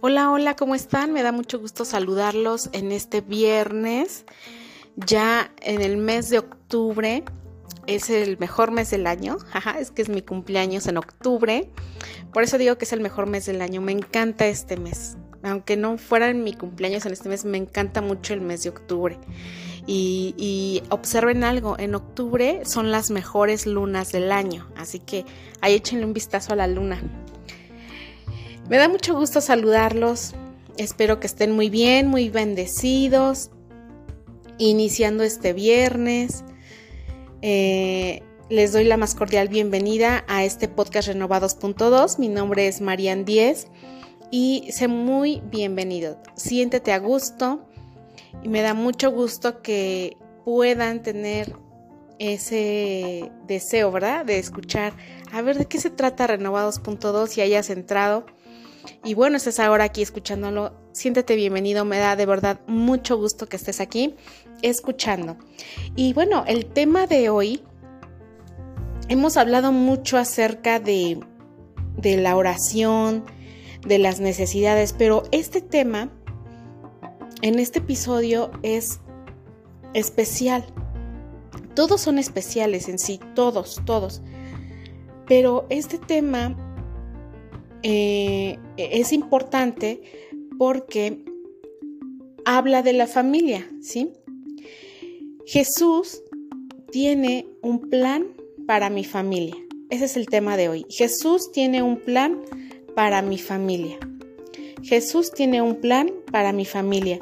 Hola, 0.00 0.30
hola, 0.30 0.54
¿cómo 0.54 0.76
están? 0.76 1.12
Me 1.12 1.24
da 1.24 1.32
mucho 1.32 1.58
gusto 1.58 1.84
saludarlos 1.84 2.70
en 2.72 2.92
este 2.92 3.20
viernes, 3.20 4.26
ya 4.94 5.50
en 5.60 5.82
el 5.82 5.96
mes 5.96 6.30
de 6.30 6.38
octubre. 6.38 7.24
Es 7.88 8.08
el 8.08 8.38
mejor 8.38 8.70
mes 8.70 8.90
del 8.90 9.08
año, 9.08 9.38
Ajá, 9.52 9.80
es 9.80 9.90
que 9.90 10.02
es 10.02 10.08
mi 10.08 10.22
cumpleaños 10.22 10.86
en 10.86 10.98
octubre. 10.98 11.68
Por 12.32 12.44
eso 12.44 12.58
digo 12.58 12.78
que 12.78 12.84
es 12.84 12.92
el 12.92 13.00
mejor 13.00 13.26
mes 13.26 13.46
del 13.46 13.60
año. 13.60 13.80
Me 13.80 13.90
encanta 13.90 14.46
este 14.46 14.76
mes. 14.76 15.16
Aunque 15.42 15.76
no 15.76 15.98
fuera 15.98 16.32
mi 16.32 16.52
cumpleaños 16.52 17.04
en 17.04 17.12
este 17.12 17.28
mes, 17.28 17.44
me 17.44 17.58
encanta 17.58 18.00
mucho 18.00 18.34
el 18.34 18.40
mes 18.40 18.62
de 18.62 18.68
octubre. 18.68 19.18
Y, 19.84 20.32
y, 20.36 20.84
observen 20.90 21.42
algo, 21.42 21.76
en 21.76 21.96
octubre 21.96 22.60
son 22.64 22.92
las 22.92 23.10
mejores 23.10 23.66
lunas 23.66 24.12
del 24.12 24.30
año, 24.30 24.68
así 24.76 24.98
que 24.98 25.24
ahí 25.60 25.74
échenle 25.74 26.04
un 26.04 26.12
vistazo 26.12 26.52
a 26.52 26.56
la 26.56 26.66
luna. 26.66 27.02
Me 28.68 28.76
da 28.76 28.86
mucho 28.90 29.14
gusto 29.14 29.40
saludarlos. 29.40 30.34
Espero 30.76 31.20
que 31.20 31.26
estén 31.26 31.52
muy 31.52 31.70
bien, 31.70 32.06
muy 32.06 32.28
bendecidos. 32.28 33.50
Iniciando 34.58 35.24
este 35.24 35.54
viernes. 35.54 36.44
Eh, 37.40 38.22
les 38.50 38.74
doy 38.74 38.84
la 38.84 38.98
más 38.98 39.14
cordial 39.14 39.48
bienvenida 39.48 40.22
a 40.28 40.44
este 40.44 40.68
podcast 40.68 41.08
Renovados 41.08 41.58
2.2. 41.58 42.18
Mi 42.18 42.28
nombre 42.28 42.68
es 42.68 42.82
Marian 42.82 43.24
Díez 43.24 43.68
y 44.30 44.68
sé 44.70 44.86
muy 44.86 45.40
bienvenido. 45.46 46.20
Siéntete 46.36 46.92
a 46.92 46.98
gusto 46.98 47.66
y 48.42 48.50
me 48.50 48.60
da 48.60 48.74
mucho 48.74 49.10
gusto 49.10 49.62
que 49.62 50.18
puedan 50.44 51.02
tener 51.02 51.56
ese 52.18 53.32
deseo, 53.46 53.90
¿verdad? 53.92 54.26
De 54.26 54.38
escuchar 54.38 54.92
a 55.32 55.40
ver 55.40 55.56
de 55.56 55.64
qué 55.64 55.80
se 55.80 55.88
trata 55.88 56.26
Renovados.2 56.26 57.38
y 57.38 57.40
hayas 57.40 57.70
entrado 57.70 58.26
y 59.04 59.14
bueno, 59.14 59.36
estás 59.36 59.58
ahora 59.60 59.84
aquí 59.84 60.02
escuchándolo. 60.02 60.72
Siéntete 60.92 61.36
bienvenido, 61.36 61.84
me 61.84 61.98
da 61.98 62.16
de 62.16 62.26
verdad 62.26 62.60
mucho 62.66 63.16
gusto 63.16 63.48
que 63.48 63.56
estés 63.56 63.80
aquí 63.80 64.14
escuchando. 64.62 65.36
Y 65.96 66.12
bueno, 66.12 66.44
el 66.46 66.66
tema 66.66 67.06
de 67.06 67.30
hoy, 67.30 67.62
hemos 69.08 69.36
hablado 69.36 69.72
mucho 69.72 70.18
acerca 70.18 70.80
de, 70.80 71.20
de 71.96 72.16
la 72.16 72.36
oración, 72.36 73.24
de 73.86 73.98
las 73.98 74.20
necesidades, 74.20 74.92
pero 74.92 75.22
este 75.30 75.60
tema 75.60 76.10
en 77.42 77.58
este 77.58 77.78
episodio 77.78 78.50
es 78.62 79.00
especial. 79.94 80.64
Todos 81.74 82.00
son 82.00 82.18
especiales 82.18 82.88
en 82.88 82.98
sí, 82.98 83.20
todos, 83.34 83.80
todos. 83.84 84.20
Pero 85.26 85.66
este 85.70 85.98
tema 85.98 86.56
eh, 87.82 88.58
es 88.76 89.12
importante 89.12 90.00
porque 90.58 91.24
habla 92.44 92.82
de 92.82 92.92
la 92.92 93.06
familia, 93.06 93.70
¿sí? 93.80 94.10
Jesús 95.46 96.22
tiene 96.90 97.46
un 97.62 97.88
plan 97.88 98.26
para 98.66 98.90
mi 98.90 99.04
familia. 99.04 99.56
Ese 99.90 100.06
es 100.06 100.16
el 100.16 100.26
tema 100.26 100.56
de 100.56 100.68
hoy. 100.68 100.86
Jesús 100.90 101.52
tiene 101.52 101.82
un 101.82 102.00
plan 102.00 102.42
para 102.94 103.22
mi 103.22 103.38
familia. 103.38 103.98
Jesús 104.82 105.32
tiene 105.32 105.62
un 105.62 105.76
plan 105.76 106.10
para 106.30 106.52
mi 106.52 106.64
familia. 106.64 107.18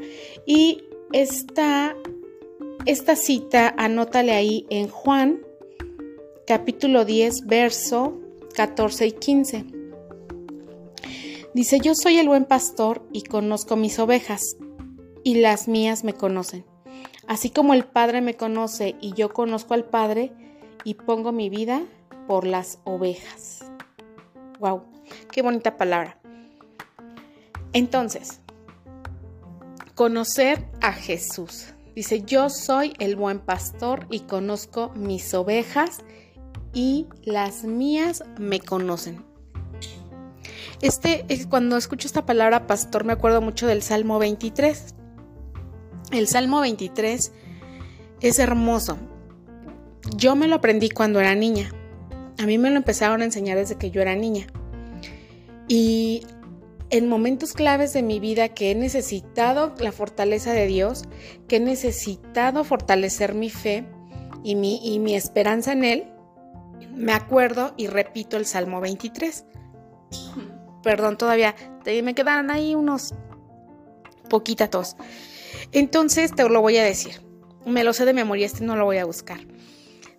Y 0.46 0.82
esta, 1.12 1.96
esta 2.84 3.16
cita, 3.16 3.74
anótale 3.76 4.32
ahí 4.32 4.66
en 4.70 4.88
Juan, 4.88 5.40
capítulo 6.46 7.04
10, 7.04 7.46
verso 7.46 8.20
14 8.54 9.06
y 9.06 9.12
15. 9.12 9.75
Dice, 11.56 11.80
yo 11.80 11.94
soy 11.94 12.18
el 12.18 12.28
buen 12.28 12.44
pastor 12.44 13.08
y 13.14 13.22
conozco 13.22 13.76
mis 13.76 13.98
ovejas, 13.98 14.58
y 15.24 15.36
las 15.36 15.68
mías 15.68 16.04
me 16.04 16.12
conocen. 16.12 16.66
Así 17.26 17.48
como 17.48 17.72
el 17.72 17.86
Padre 17.86 18.20
me 18.20 18.36
conoce 18.36 18.94
y 19.00 19.14
yo 19.14 19.32
conozco 19.32 19.72
al 19.72 19.86
Padre, 19.86 20.34
y 20.84 20.92
pongo 20.92 21.32
mi 21.32 21.48
vida 21.48 21.82
por 22.28 22.46
las 22.46 22.78
ovejas. 22.84 23.64
¡Wow! 24.60 24.82
¡Qué 25.32 25.40
bonita 25.40 25.78
palabra! 25.78 26.20
Entonces, 27.72 28.42
conocer 29.94 30.68
a 30.82 30.92
Jesús. 30.92 31.68
Dice, 31.94 32.20
yo 32.20 32.50
soy 32.50 32.92
el 32.98 33.16
buen 33.16 33.40
pastor 33.40 34.06
y 34.10 34.20
conozco 34.20 34.90
mis 34.90 35.32
ovejas 35.32 36.02
y 36.74 37.06
las 37.24 37.64
mías 37.64 38.24
me 38.38 38.60
conocen. 38.60 39.24
Este, 40.80 41.24
cuando 41.48 41.76
escucho 41.76 42.06
esta 42.06 42.26
palabra 42.26 42.66
pastor 42.66 43.04
me 43.04 43.12
acuerdo 43.12 43.40
mucho 43.40 43.66
del 43.66 43.82
Salmo 43.82 44.18
23. 44.18 44.94
El 46.12 46.28
Salmo 46.28 46.60
23 46.60 47.32
es 48.20 48.38
hermoso. 48.38 48.98
Yo 50.16 50.36
me 50.36 50.48
lo 50.48 50.56
aprendí 50.56 50.90
cuando 50.90 51.20
era 51.20 51.34
niña. 51.34 51.70
A 52.38 52.46
mí 52.46 52.58
me 52.58 52.70
lo 52.70 52.76
empezaron 52.76 53.22
a 53.22 53.24
enseñar 53.24 53.56
desde 53.56 53.76
que 53.76 53.90
yo 53.90 54.02
era 54.02 54.14
niña. 54.14 54.46
Y 55.68 56.26
en 56.90 57.08
momentos 57.08 57.54
claves 57.54 57.92
de 57.92 58.02
mi 58.02 58.20
vida 58.20 58.50
que 58.50 58.70
he 58.70 58.74
necesitado 58.74 59.74
la 59.78 59.90
fortaleza 59.90 60.52
de 60.52 60.66
Dios, 60.66 61.04
que 61.48 61.56
he 61.56 61.60
necesitado 61.60 62.62
fortalecer 62.62 63.34
mi 63.34 63.50
fe 63.50 63.84
y 64.44 64.54
mi, 64.54 64.78
y 64.82 65.00
mi 65.00 65.16
esperanza 65.16 65.72
en 65.72 65.84
Él, 65.84 66.04
me 66.94 67.12
acuerdo 67.12 67.74
y 67.76 67.88
repito 67.88 68.36
el 68.36 68.46
Salmo 68.46 68.80
23 68.80 69.44
perdón, 70.86 71.18
todavía 71.18 71.56
me 72.04 72.14
quedan 72.14 72.48
ahí 72.48 72.76
unos 72.76 73.12
poquitos. 74.30 74.94
Entonces 75.72 76.32
te 76.32 76.48
lo 76.48 76.60
voy 76.60 76.76
a 76.76 76.84
decir. 76.84 77.20
Me 77.64 77.82
lo 77.82 77.92
sé 77.92 78.04
de 78.04 78.12
memoria, 78.12 78.46
este 78.46 78.64
no 78.64 78.76
lo 78.76 78.84
voy 78.84 78.98
a 78.98 79.04
buscar. 79.04 79.40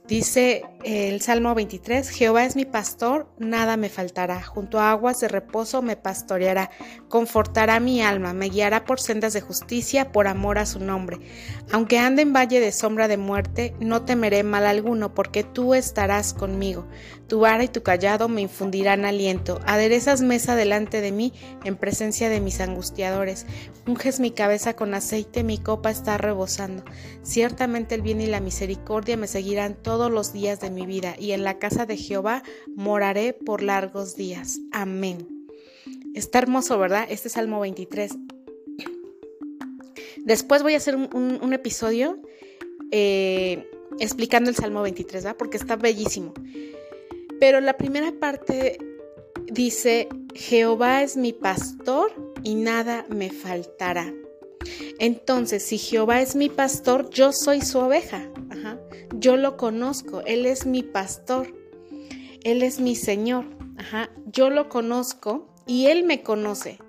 Dice 0.09 0.63
el 0.85 1.21
Salmo 1.21 1.53
23, 1.53 2.09
Jehová 2.09 2.45
es 2.45 2.55
mi 2.55 2.63
pastor, 2.63 3.29
nada 3.37 3.75
me 3.75 3.89
faltará, 3.89 4.41
junto 4.41 4.79
a 4.79 4.91
aguas 4.91 5.19
de 5.19 5.27
reposo 5.27 5.81
me 5.81 5.97
pastoreará, 5.97 6.69
confortará 7.09 7.81
mi 7.81 8.01
alma, 8.01 8.33
me 8.33 8.47
guiará 8.47 8.85
por 8.85 9.01
sendas 9.01 9.33
de 9.33 9.41
justicia, 9.41 10.13
por 10.13 10.27
amor 10.27 10.59
a 10.59 10.65
su 10.65 10.79
nombre. 10.79 11.17
Aunque 11.73 11.97
ande 11.99 12.21
en 12.21 12.31
valle 12.31 12.61
de 12.61 12.71
sombra 12.71 13.09
de 13.09 13.17
muerte, 13.17 13.75
no 13.81 14.03
temeré 14.03 14.43
mal 14.43 14.65
alguno, 14.65 15.13
porque 15.13 15.43
tú 15.43 15.73
estarás 15.73 16.33
conmigo. 16.33 16.87
Tu 17.27 17.39
vara 17.39 17.63
y 17.63 17.67
tu 17.67 17.83
callado 17.83 18.29
me 18.29 18.41
infundirán 18.41 19.03
aliento. 19.03 19.59
Aderezas 19.65 20.21
mesa 20.21 20.55
delante 20.55 21.01
de 21.01 21.11
mí 21.11 21.33
en 21.65 21.75
presencia 21.75 22.29
de 22.29 22.39
mis 22.39 22.61
angustiadores. 22.61 23.45
Unges 23.85 24.19
mi 24.19 24.31
cabeza 24.31 24.75
con 24.75 24.93
aceite, 24.93 25.43
mi 25.43 25.57
copa 25.57 25.91
está 25.91 26.17
rebosando. 26.17 26.85
Ciertamente 27.23 27.95
el 27.95 28.01
bien 28.01 28.21
y 28.21 28.27
la 28.27 28.39
misericordia 28.39 29.17
me 29.17 29.27
seguirán 29.27 29.75
todos 29.75 30.09
los 30.09 30.31
días 30.31 30.61
de 30.61 30.69
mi 30.69 30.85
vida, 30.85 31.15
y 31.19 31.31
en 31.31 31.43
la 31.43 31.59
casa 31.59 31.85
de 31.85 31.97
Jehová 31.97 32.43
moraré 32.75 33.33
por 33.33 33.61
largos 33.61 34.15
días. 34.15 34.59
Amén. 34.71 35.27
Está 36.13 36.39
hermoso, 36.39 36.79
¿verdad? 36.79 37.05
Este 37.09 37.27
es 37.27 37.33
Salmo 37.33 37.59
23. 37.59 38.11
Después 40.23 40.63
voy 40.63 40.73
a 40.73 40.77
hacer 40.77 40.95
un, 40.95 41.53
episodio 41.53 42.21
eh, 42.91 43.69
explicando 43.99 44.49
el 44.49 44.55
Salmo 44.55 44.81
23, 44.81 45.23
¿verdad? 45.23 45.37
Porque 45.37 45.57
está 45.57 45.75
bellísimo. 45.75 46.33
Pero 47.39 47.61
la 47.61 47.77
primera 47.77 48.11
parte 48.19 48.77
dice, 49.45 50.09
Jehová 50.33 51.03
es 51.03 51.17
mi 51.17 51.33
pastor 51.33 52.11
y 52.43 52.55
nada 52.55 53.05
me 53.09 53.29
faltará. 53.29 54.13
Entonces, 54.99 55.63
si 55.63 55.77
Jehová 55.77 56.21
es 56.21 56.35
mi 56.35 56.49
pastor, 56.49 57.09
yo 57.09 57.31
soy 57.31 57.61
su 57.61 57.79
oveja. 57.79 58.29
Yo 59.15 59.37
lo 59.37 59.57
conozco, 59.57 60.21
Él 60.25 60.45
es 60.45 60.65
mi 60.65 60.83
pastor, 60.83 61.53
Él 62.43 62.61
es 62.61 62.79
mi 62.79 62.95
Señor. 62.95 63.45
Ajá. 63.77 64.09
Yo 64.25 64.49
lo 64.49 64.69
conozco 64.69 65.47
y 65.65 65.87
Él 65.87 66.03
me 66.03 66.23
conoce. 66.23 66.79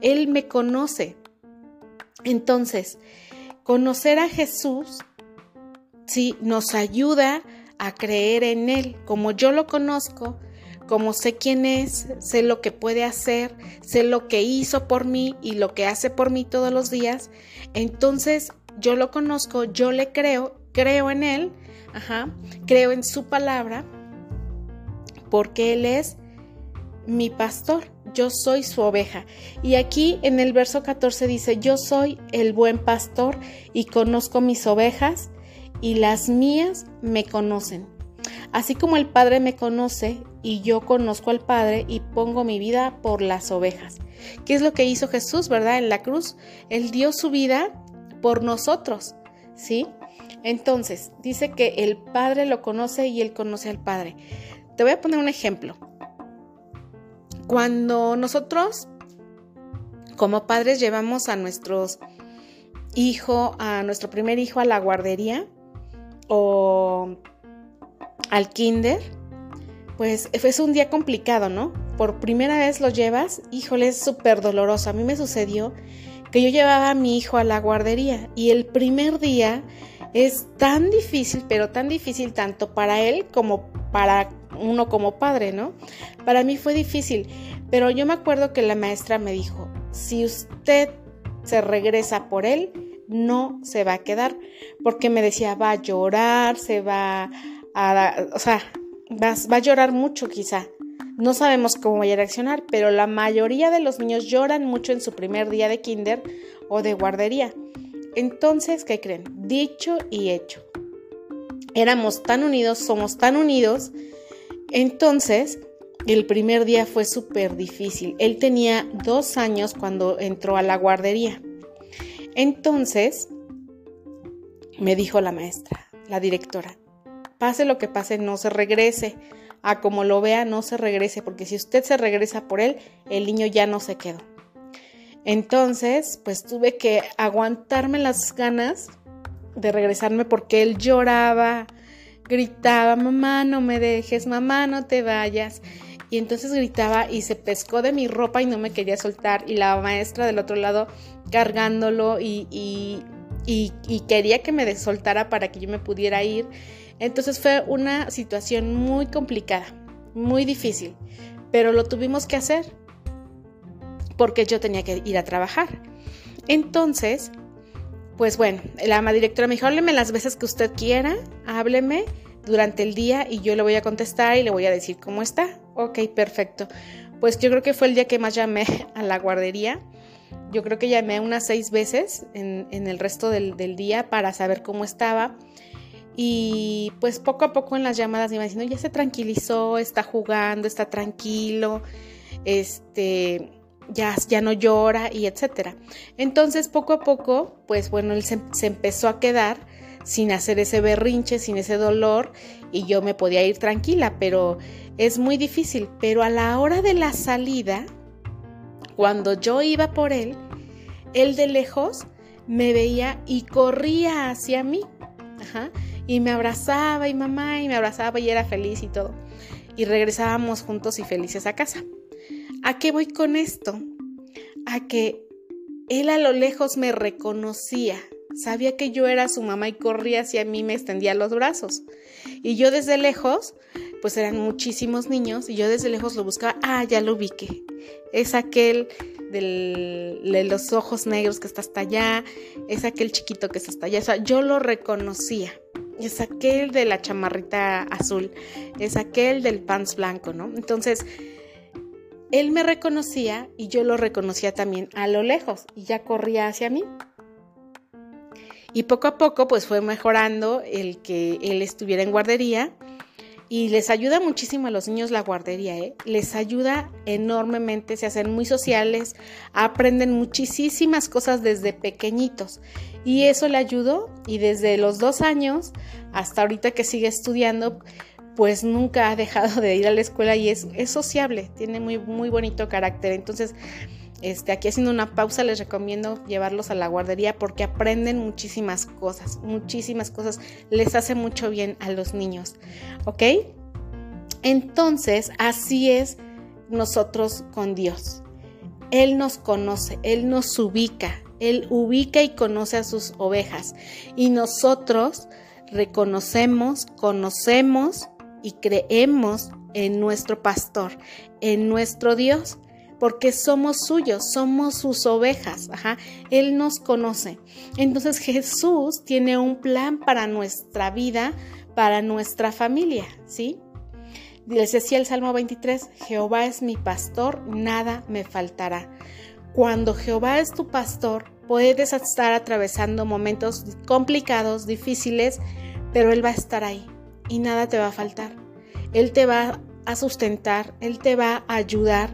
Él 0.00 0.28
me 0.28 0.48
conoce. 0.48 1.16
Entonces, 2.24 2.98
conocer 3.62 4.18
a 4.18 4.28
Jesús, 4.28 4.98
sí, 6.06 6.36
nos 6.40 6.74
ayuda 6.74 7.42
a 7.78 7.94
creer 7.94 8.44
en 8.44 8.68
Él. 8.68 8.96
Como 9.04 9.30
yo 9.30 9.52
lo 9.52 9.66
conozco, 9.66 10.38
como 10.86 11.12
sé 11.12 11.36
quién 11.36 11.66
es, 11.66 12.08
sé 12.18 12.42
lo 12.42 12.60
que 12.60 12.72
puede 12.72 13.04
hacer, 13.04 13.54
sé 13.82 14.04
lo 14.04 14.28
que 14.28 14.42
hizo 14.42 14.88
por 14.88 15.04
mí 15.04 15.34
y 15.42 15.52
lo 15.52 15.74
que 15.74 15.86
hace 15.86 16.10
por 16.10 16.30
mí 16.30 16.44
todos 16.44 16.72
los 16.72 16.90
días, 16.90 17.30
entonces 17.74 18.52
yo 18.78 18.94
lo 18.94 19.10
conozco, 19.10 19.64
yo 19.64 19.90
le 19.90 20.12
creo, 20.12 20.60
creo 20.72 21.10
en 21.10 21.22
Él, 21.22 21.52
ajá, 21.92 22.30
creo 22.66 22.92
en 22.92 23.02
su 23.02 23.24
palabra, 23.24 23.84
porque 25.30 25.72
Él 25.72 25.84
es 25.84 26.16
mi 27.06 27.30
pastor, 27.30 27.84
yo 28.14 28.30
soy 28.30 28.62
su 28.62 28.80
oveja. 28.82 29.26
Y 29.62 29.74
aquí 29.74 30.18
en 30.22 30.40
el 30.40 30.52
verso 30.52 30.82
14 30.82 31.26
dice, 31.26 31.58
yo 31.58 31.76
soy 31.76 32.18
el 32.32 32.52
buen 32.52 32.78
pastor 32.78 33.38
y 33.72 33.86
conozco 33.86 34.40
mis 34.40 34.66
ovejas 34.66 35.30
y 35.80 35.94
las 35.94 36.28
mías 36.28 36.86
me 37.02 37.24
conocen. 37.24 37.86
Así 38.52 38.74
como 38.74 38.96
el 38.96 39.08
Padre 39.08 39.40
me 39.40 39.56
conoce 39.56 40.18
y 40.42 40.60
yo 40.62 40.80
conozco 40.80 41.30
al 41.30 41.40
Padre 41.40 41.84
y 41.88 42.00
pongo 42.00 42.44
mi 42.44 42.58
vida 42.58 42.98
por 43.02 43.22
las 43.22 43.50
ovejas. 43.50 43.96
¿Qué 44.44 44.54
es 44.54 44.62
lo 44.62 44.72
que 44.72 44.84
hizo 44.84 45.08
Jesús, 45.08 45.48
verdad? 45.48 45.78
En 45.78 45.88
la 45.88 46.02
cruz. 46.02 46.36
Él 46.70 46.90
dio 46.90 47.12
su 47.12 47.30
vida 47.30 47.72
por 48.22 48.42
nosotros, 48.42 49.14
¿sí? 49.54 49.86
Entonces, 50.42 51.12
dice 51.22 51.52
que 51.52 51.74
el 51.78 51.96
Padre 51.96 52.46
lo 52.46 52.62
conoce 52.62 53.08
y 53.08 53.20
él 53.20 53.32
conoce 53.32 53.68
al 53.68 53.82
Padre. 53.82 54.16
Te 54.76 54.82
voy 54.82 54.92
a 54.92 55.00
poner 55.00 55.18
un 55.18 55.28
ejemplo. 55.28 55.76
Cuando 57.46 58.16
nosotros, 58.16 58.88
como 60.16 60.46
padres, 60.46 60.80
llevamos 60.80 61.28
a 61.28 61.36
nuestros 61.36 61.98
hijos, 62.94 63.54
a 63.58 63.82
nuestro 63.82 64.10
primer 64.10 64.38
hijo 64.38 64.60
a 64.60 64.64
la 64.64 64.78
guardería 64.78 65.46
o 66.28 67.16
al 68.30 68.48
kinder, 68.50 69.00
pues 69.96 70.28
es 70.32 70.60
un 70.60 70.72
día 70.72 70.90
complicado, 70.90 71.48
¿no? 71.48 71.72
Por 71.96 72.20
primera 72.20 72.58
vez 72.58 72.80
lo 72.80 72.88
llevas, 72.88 73.42
híjole, 73.50 73.88
es 73.88 73.98
súper 73.98 74.40
doloroso. 74.40 74.90
A 74.90 74.92
mí 74.92 75.04
me 75.04 75.16
sucedió 75.16 75.72
que 76.30 76.42
yo 76.42 76.48
llevaba 76.50 76.90
a 76.90 76.94
mi 76.94 77.16
hijo 77.16 77.38
a 77.38 77.44
la 77.44 77.60
guardería 77.60 78.28
y 78.34 78.50
el 78.50 78.66
primer 78.66 79.18
día 79.18 79.62
es 80.12 80.46
tan 80.56 80.90
difícil, 80.90 81.44
pero 81.48 81.70
tan 81.70 81.88
difícil 81.88 82.32
tanto 82.32 82.74
para 82.74 83.00
él 83.00 83.26
como 83.32 83.70
para 83.92 84.28
uno 84.58 84.88
como 84.88 85.18
padre, 85.18 85.52
¿no? 85.52 85.72
Para 86.24 86.42
mí 86.42 86.56
fue 86.56 86.74
difícil, 86.74 87.28
pero 87.70 87.90
yo 87.90 88.06
me 88.06 88.14
acuerdo 88.14 88.52
que 88.52 88.62
la 88.62 88.74
maestra 88.74 89.18
me 89.18 89.32
dijo, 89.32 89.68
si 89.92 90.24
usted 90.24 90.90
se 91.44 91.60
regresa 91.60 92.28
por 92.28 92.44
él, 92.46 92.85
no 93.08 93.60
se 93.62 93.84
va 93.84 93.94
a 93.94 93.98
quedar, 93.98 94.36
porque 94.82 95.10
me 95.10 95.22
decía, 95.22 95.54
va 95.54 95.70
a 95.72 95.82
llorar, 95.82 96.58
se 96.58 96.80
va 96.80 97.30
a, 97.74 98.26
o 98.32 98.38
sea, 98.38 98.62
va, 99.10 99.56
a 99.56 99.60
llorar 99.60 99.92
mucho 99.92 100.28
quizá. 100.28 100.66
No 101.16 101.32
sabemos 101.32 101.76
cómo 101.76 101.98
vaya 101.98 102.14
a 102.14 102.16
reaccionar, 102.16 102.64
pero 102.70 102.90
la 102.90 103.06
mayoría 103.06 103.70
de 103.70 103.80
los 103.80 103.98
niños 103.98 104.26
lloran 104.26 104.64
mucho 104.64 104.92
en 104.92 105.00
su 105.00 105.12
primer 105.12 105.48
día 105.48 105.68
de 105.68 105.80
kinder 105.80 106.22
o 106.68 106.82
de 106.82 106.94
guardería. 106.94 107.54
Entonces, 108.14 108.84
¿qué 108.84 109.00
creen? 109.00 109.24
Dicho 109.48 109.98
y 110.10 110.30
hecho. 110.30 110.62
Éramos 111.74 112.22
tan 112.22 112.42
unidos, 112.42 112.78
somos 112.78 113.18
tan 113.18 113.36
unidos. 113.36 113.92
Entonces, 114.72 115.58
el 116.06 116.26
primer 116.26 116.64
día 116.64 116.86
fue 116.86 117.04
súper 117.04 117.56
difícil. 117.56 118.14
Él 118.18 118.38
tenía 118.38 118.86
dos 119.04 119.36
años 119.36 119.74
cuando 119.74 120.18
entró 120.18 120.56
a 120.56 120.62
la 120.62 120.76
guardería. 120.76 121.42
Entonces, 122.38 123.30
me 124.78 124.94
dijo 124.94 125.22
la 125.22 125.32
maestra, 125.32 125.88
la 126.06 126.20
directora, 126.20 126.76
pase 127.38 127.64
lo 127.64 127.78
que 127.78 127.88
pase, 127.88 128.18
no 128.18 128.36
se 128.36 128.50
regrese. 128.50 129.16
A 129.62 129.80
como 129.80 130.04
lo 130.04 130.20
vea, 130.20 130.44
no 130.44 130.60
se 130.60 130.76
regrese, 130.76 131.22
porque 131.22 131.46
si 131.46 131.56
usted 131.56 131.82
se 131.82 131.96
regresa 131.96 132.46
por 132.46 132.60
él, 132.60 132.76
el 133.08 133.24
niño 133.24 133.46
ya 133.46 133.66
no 133.66 133.80
se 133.80 133.96
quedó. 133.96 134.18
Entonces, 135.24 136.20
pues 136.22 136.44
tuve 136.44 136.76
que 136.76 137.02
aguantarme 137.16 137.98
las 137.98 138.34
ganas 138.34 138.88
de 139.56 139.72
regresarme 139.72 140.26
porque 140.26 140.60
él 140.60 140.76
lloraba, 140.76 141.66
gritaba, 142.28 142.96
mamá, 142.96 143.44
no 143.44 143.62
me 143.62 143.80
dejes, 143.80 144.26
mamá, 144.26 144.66
no 144.66 144.84
te 144.84 145.00
vayas. 145.00 145.62
Y 146.10 146.18
entonces 146.18 146.52
gritaba 146.52 147.10
y 147.10 147.22
se 147.22 147.34
pescó 147.34 147.82
de 147.82 147.92
mi 147.92 148.06
ropa 148.06 148.40
y 148.42 148.46
no 148.46 148.58
me 148.58 148.70
quería 148.70 148.96
soltar. 148.96 149.44
Y 149.46 149.56
la 149.56 149.76
maestra 149.80 150.26
del 150.26 150.38
otro 150.38 150.56
lado 150.56 150.86
cargándolo 151.30 152.18
y, 152.20 153.02
quería 154.08 154.42
que 154.42 154.52
me 154.52 154.76
soltara 154.76 155.28
para 155.28 155.50
que 155.50 155.60
yo 155.60 155.68
me 155.68 155.78
pudiera 155.78 156.22
ir. 156.22 156.46
Entonces 156.98 157.40
fue 157.40 157.62
una 157.66 158.10
situación 158.10 158.74
muy 158.74 159.06
complicada, 159.06 159.66
muy 160.14 160.44
difícil, 160.44 160.96
pero 161.52 161.72
lo 161.72 161.84
tuvimos 161.84 162.26
que 162.26 162.36
hacer 162.36 162.64
porque 164.16 164.46
yo 164.46 164.60
tenía 164.60 164.82
que 164.82 165.02
ir 165.04 165.18
a 165.18 165.24
trabajar. 165.24 165.82
Entonces, 166.48 167.32
pues 168.16 168.38
bueno, 168.38 168.62
la 168.84 168.98
ama 168.98 169.12
directora 169.12 169.46
me 169.46 169.56
dijo, 169.56 169.66
hábleme 169.66 169.92
las 169.92 170.12
veces 170.12 170.36
que 170.36 170.46
usted 170.46 170.72
quiera, 170.74 171.16
hábleme 171.46 172.04
durante 172.46 172.82
el 172.82 172.94
día 172.94 173.26
y 173.28 173.40
yo 173.40 173.56
le 173.56 173.62
voy 173.62 173.74
a 173.74 173.82
contestar 173.82 174.38
y 174.38 174.42
le 174.42 174.50
voy 174.50 174.64
a 174.64 174.70
decir 174.70 174.96
cómo 174.98 175.20
está. 175.20 175.60
Ok, 175.76 176.00
perfecto. 176.14 176.68
Pues 177.20 177.38
yo 177.38 177.50
creo 177.50 177.62
que 177.62 177.74
fue 177.74 177.88
el 177.88 177.94
día 177.94 178.06
que 178.06 178.18
más 178.18 178.34
llamé 178.34 178.64
a 178.94 179.02
la 179.02 179.18
guardería. 179.18 179.80
Yo 180.52 180.62
creo 180.62 180.78
que 180.78 180.88
llamé 180.88 181.20
unas 181.20 181.46
seis 181.46 181.70
veces 181.70 182.26
en, 182.34 182.66
el 182.70 182.98
resto 182.98 183.30
del, 183.30 183.76
día 183.76 184.10
para 184.10 184.32
saber 184.32 184.62
cómo 184.62 184.84
estaba. 184.84 185.36
Y 186.16 186.92
pues 187.00 187.18
poco 187.18 187.44
a 187.44 187.52
poco 187.52 187.76
en 187.76 187.82
las 187.82 187.96
llamadas 187.96 188.30
me 188.30 188.36
iban 188.36 188.48
diciendo, 188.48 188.74
ya 188.74 188.80
se 188.80 188.88
tranquilizó, 188.88 189.76
está 189.76 190.02
jugando, 190.02 190.66
está 190.66 190.88
tranquilo. 190.88 191.82
Este, 192.44 193.50
ya, 193.92 194.16
ya 194.28 194.40
no 194.40 194.52
llora 194.52 195.12
y 195.12 195.26
etcétera. 195.26 195.76
Entonces 196.16 196.68
poco 196.68 196.94
a 196.94 197.00
poco, 197.00 197.60
pues 197.66 197.90
bueno, 197.90 198.14
él 198.14 198.22
se, 198.22 198.38
empezó 198.62 199.08
a 199.08 199.20
quedar 199.20 199.58
sin 200.06 200.30
hacer 200.30 200.60
ese 200.60 200.80
berrinche, 200.80 201.40
sin 201.40 201.56
ese 201.56 201.76
dolor 201.78 202.32
y 202.70 202.86
yo 202.86 203.02
me 203.02 203.12
podía 203.12 203.44
ir 203.44 203.58
tranquila, 203.58 204.20
pero 204.20 204.56
es 204.98 205.18
muy 205.18 205.36
difícil. 205.36 205.88
Pero 206.00 206.22
a 206.22 206.30
la 206.30 206.60
hora 206.60 206.80
de 206.80 206.94
la 206.94 207.12
salida, 207.12 207.84
cuando 208.94 209.34
yo 209.34 209.62
iba 209.62 209.92
por 209.92 210.12
él, 210.12 210.36
él 211.12 211.34
de 211.34 211.48
lejos 211.48 212.06
me 212.46 212.72
veía 212.72 213.20
y 213.26 213.42
corría 213.42 214.30
hacia 214.30 214.62
mí. 214.62 214.82
y 216.06 216.20
me 216.20 216.30
abrazaba 216.30 217.08
y 217.08 217.14
mamá 217.14 217.60
y 217.60 217.66
me 217.66 217.74
abrazaba 217.74 218.20
y 218.20 218.30
era 218.30 218.44
feliz 218.44 218.84
y 218.84 218.86
todo. 218.86 219.12
Y 219.76 219.86
regresábamos 219.86 220.62
juntos 220.62 221.00
y 221.00 221.04
felices 221.04 221.46
a 221.46 221.54
casa. 221.54 221.82
¿A 222.62 222.78
qué 222.78 222.92
voy 222.92 223.06
con 223.06 223.34
esto? 223.34 223.80
A 224.66 224.86
que 224.86 225.26
él 225.88 226.08
a 226.10 226.18
lo 226.18 226.32
lejos 226.32 226.76
me 226.76 226.92
reconocía, 226.92 227.98
sabía 228.36 228.76
que 228.76 228.90
yo 228.90 229.06
era 229.06 229.28
su 229.28 229.42
mamá 229.42 229.68
y 229.68 229.72
corría 229.72 230.20
hacia 230.20 230.44
mí, 230.44 230.62
me 230.62 230.74
extendía 230.74 231.14
los 231.14 231.32
brazos. 231.32 231.82
Y 232.42 232.56
yo 232.56 232.70
desde 232.70 232.98
lejos, 232.98 233.54
pues 234.02 234.16
eran 234.16 234.36
muchísimos 234.38 235.08
niños, 235.08 235.48
y 235.48 235.56
yo 235.56 235.68
desde 235.68 235.88
lejos 235.88 236.16
lo 236.16 236.24
buscaba, 236.24 236.56
ah, 236.62 236.84
ya 236.84 237.00
lo 237.00 237.14
ubiqué. 237.14 237.62
Es 238.12 238.34
aquel 238.34 238.88
de 239.30 240.46
los 240.48 240.72
ojos 240.72 241.06
negros 241.06 241.40
que 241.40 241.46
está 241.46 241.60
hasta 241.60 241.80
allá, 241.80 242.24
es 242.68 242.84
aquel 242.84 243.12
chiquito 243.12 243.48
que 243.48 243.58
está 243.58 243.70
hasta 243.70 243.86
allá, 243.86 243.98
o 243.98 244.02
sea, 244.02 244.16
yo 244.16 244.42
lo 244.42 244.58
reconocía. 244.58 245.52
Es 245.98 246.20
aquel 246.20 246.72
de 246.72 246.84
la 246.84 247.00
chamarrita 247.00 247.82
azul, 247.84 248.30
es 248.78 248.96
aquel 248.96 249.42
del 249.42 249.60
pants 249.60 249.96
blanco, 249.96 250.34
¿no? 250.34 250.52
Entonces, 250.54 251.06
él 252.32 252.50
me 252.50 252.62
reconocía 252.62 253.48
y 253.56 253.68
yo 253.68 253.82
lo 253.82 253.96
reconocía 253.96 254.52
también 254.52 254.90
a 254.94 255.06
lo 255.06 255.22
lejos 255.22 255.64
y 255.74 255.84
ya 255.84 256.02
corría 256.02 256.48
hacia 256.48 256.68
mí. 256.68 256.84
Y 258.76 258.82
poco 258.82 259.08
a 259.08 259.16
poco 259.16 259.48
pues 259.48 259.64
fue 259.64 259.80
mejorando 259.80 260.60
el 260.60 260.98
que 260.98 261.38
él 261.40 261.62
estuviera 261.62 262.02
en 262.02 262.10
guardería 262.10 262.72
y 263.48 263.70
les 263.70 263.88
ayuda 263.88 264.20
muchísimo 264.20 264.66
a 264.66 264.70
los 264.70 264.86
niños 264.86 265.10
la 265.10 265.22
guardería, 265.22 265.78
¿eh? 265.78 265.94
les 266.04 266.34
ayuda 266.34 266.92
enormemente, 267.06 267.96
se 267.96 268.04
hacen 268.04 268.30
muy 268.30 268.44
sociales, 268.44 269.16
aprenden 269.54 270.12
muchísimas 270.12 271.08
cosas 271.08 271.42
desde 271.42 271.72
pequeñitos 271.72 272.60
y 273.02 273.22
eso 273.22 273.48
le 273.48 273.56
ayudó 273.56 274.10
y 274.26 274.36
desde 274.36 274.76
los 274.76 274.98
dos 274.98 275.22
años 275.22 275.72
hasta 276.12 276.42
ahorita 276.42 276.72
que 276.72 276.84
sigue 276.84 277.06
estudiando 277.06 277.78
pues 278.36 278.62
nunca 278.62 279.10
ha 279.10 279.16
dejado 279.16 279.62
de 279.62 279.74
ir 279.74 279.86
a 279.86 279.90
la 279.90 280.02
escuela 280.02 280.36
y 280.36 280.50
es, 280.50 280.68
sociable, 280.90 281.50
tiene 281.56 281.80
muy, 281.80 281.98
muy 281.98 282.28
bonito 282.28 282.68
carácter. 282.68 283.12
Entonces, 283.12 283.54
este, 284.22 284.52
aquí 284.52 284.68
haciendo 284.68 284.90
una 284.90 285.14
pausa, 285.14 285.44
les 285.44 285.58
recomiendo 285.58 286.24
llevarlos 286.26 286.70
a 286.70 286.74
la 286.74 286.88
guardería 286.88 287.38
porque 287.38 287.64
aprenden 287.64 288.18
muchísimas 288.18 288.86
cosas, 288.86 289.38
muchísimas 289.42 290.10
cosas, 290.10 290.40
les 290.70 290.94
hace 290.94 291.14
mucho 291.14 291.50
bien 291.50 291.76
a 291.80 291.90
los 291.90 292.14
niños, 292.14 292.56
¿ok? 293.04 293.22
Entonces, 294.42 295.30
así 295.38 295.90
es 295.90 296.18
nosotros 296.70 297.44
con 297.52 297.74
Dios. 297.74 298.22
Él 298.90 299.18
nos 299.18 299.38
conoce, 299.38 299.98
Él 300.02 300.28
nos 300.28 300.58
ubica, 300.58 301.22
Él 301.40 301.66
ubica 301.70 302.22
y 302.22 302.30
conoce 302.30 302.76
a 302.76 302.84
sus 302.84 303.14
ovejas 303.18 303.74
y 304.14 304.30
nosotros 304.30 305.28
reconocemos, 305.72 306.86
conocemos 306.96 308.08
y 308.42 308.52
creemos 308.52 309.50
en 309.74 310.00
nuestro 310.00 310.42
pastor, 310.42 310.92
en 311.40 311.68
nuestro 311.68 312.16
Dios, 312.16 312.58
porque 312.98 313.32
somos 313.32 313.86
suyos, 313.86 314.32
somos 314.32 314.74
sus 314.74 315.06
ovejas, 315.06 315.68
ajá, 315.72 315.98
Él 316.30 316.56
nos 316.56 316.78
conoce. 316.80 317.38
Entonces 317.76 318.18
Jesús 318.18 319.04
tiene 319.04 319.38
un 319.38 319.56
plan 319.56 319.98
para 319.98 320.26
nuestra 320.26 320.90
vida, 320.90 321.32
para 321.74 322.02
nuestra 322.02 322.52
familia, 322.52 323.04
¿sí? 323.26 323.60
Les 324.46 324.72
decía 324.72 324.98
el 324.98 325.06
Salmo 325.06 325.32
23, 325.32 325.90
Jehová 326.06 326.46
es 326.46 326.62
mi 326.62 326.76
pastor, 326.76 327.42
nada 327.48 328.04
me 328.08 328.24
faltará. 328.24 328.88
Cuando 329.52 329.94
Jehová 329.94 330.38
es 330.38 330.52
tu 330.52 330.68
pastor, 330.68 331.24
puedes 331.48 331.92
estar 331.92 332.32
atravesando 332.32 333.04
momentos 333.04 333.64
complicados, 333.86 334.66
difíciles, 334.66 335.40
pero 335.92 336.12
Él 336.12 336.24
va 336.24 336.28
a 336.28 336.34
estar 336.34 336.62
ahí 336.62 336.86
y 337.28 337.38
nada 337.38 337.68
te 337.68 337.78
va 337.78 337.88
a 337.88 337.92
faltar. 337.92 338.36
Él 338.92 339.12
te 339.12 339.26
va 339.26 339.60
a 339.84 339.96
sustentar, 339.96 340.74
Él 340.80 340.98
te 340.98 341.16
va 341.16 341.44
a 341.48 341.56
ayudar 341.56 342.10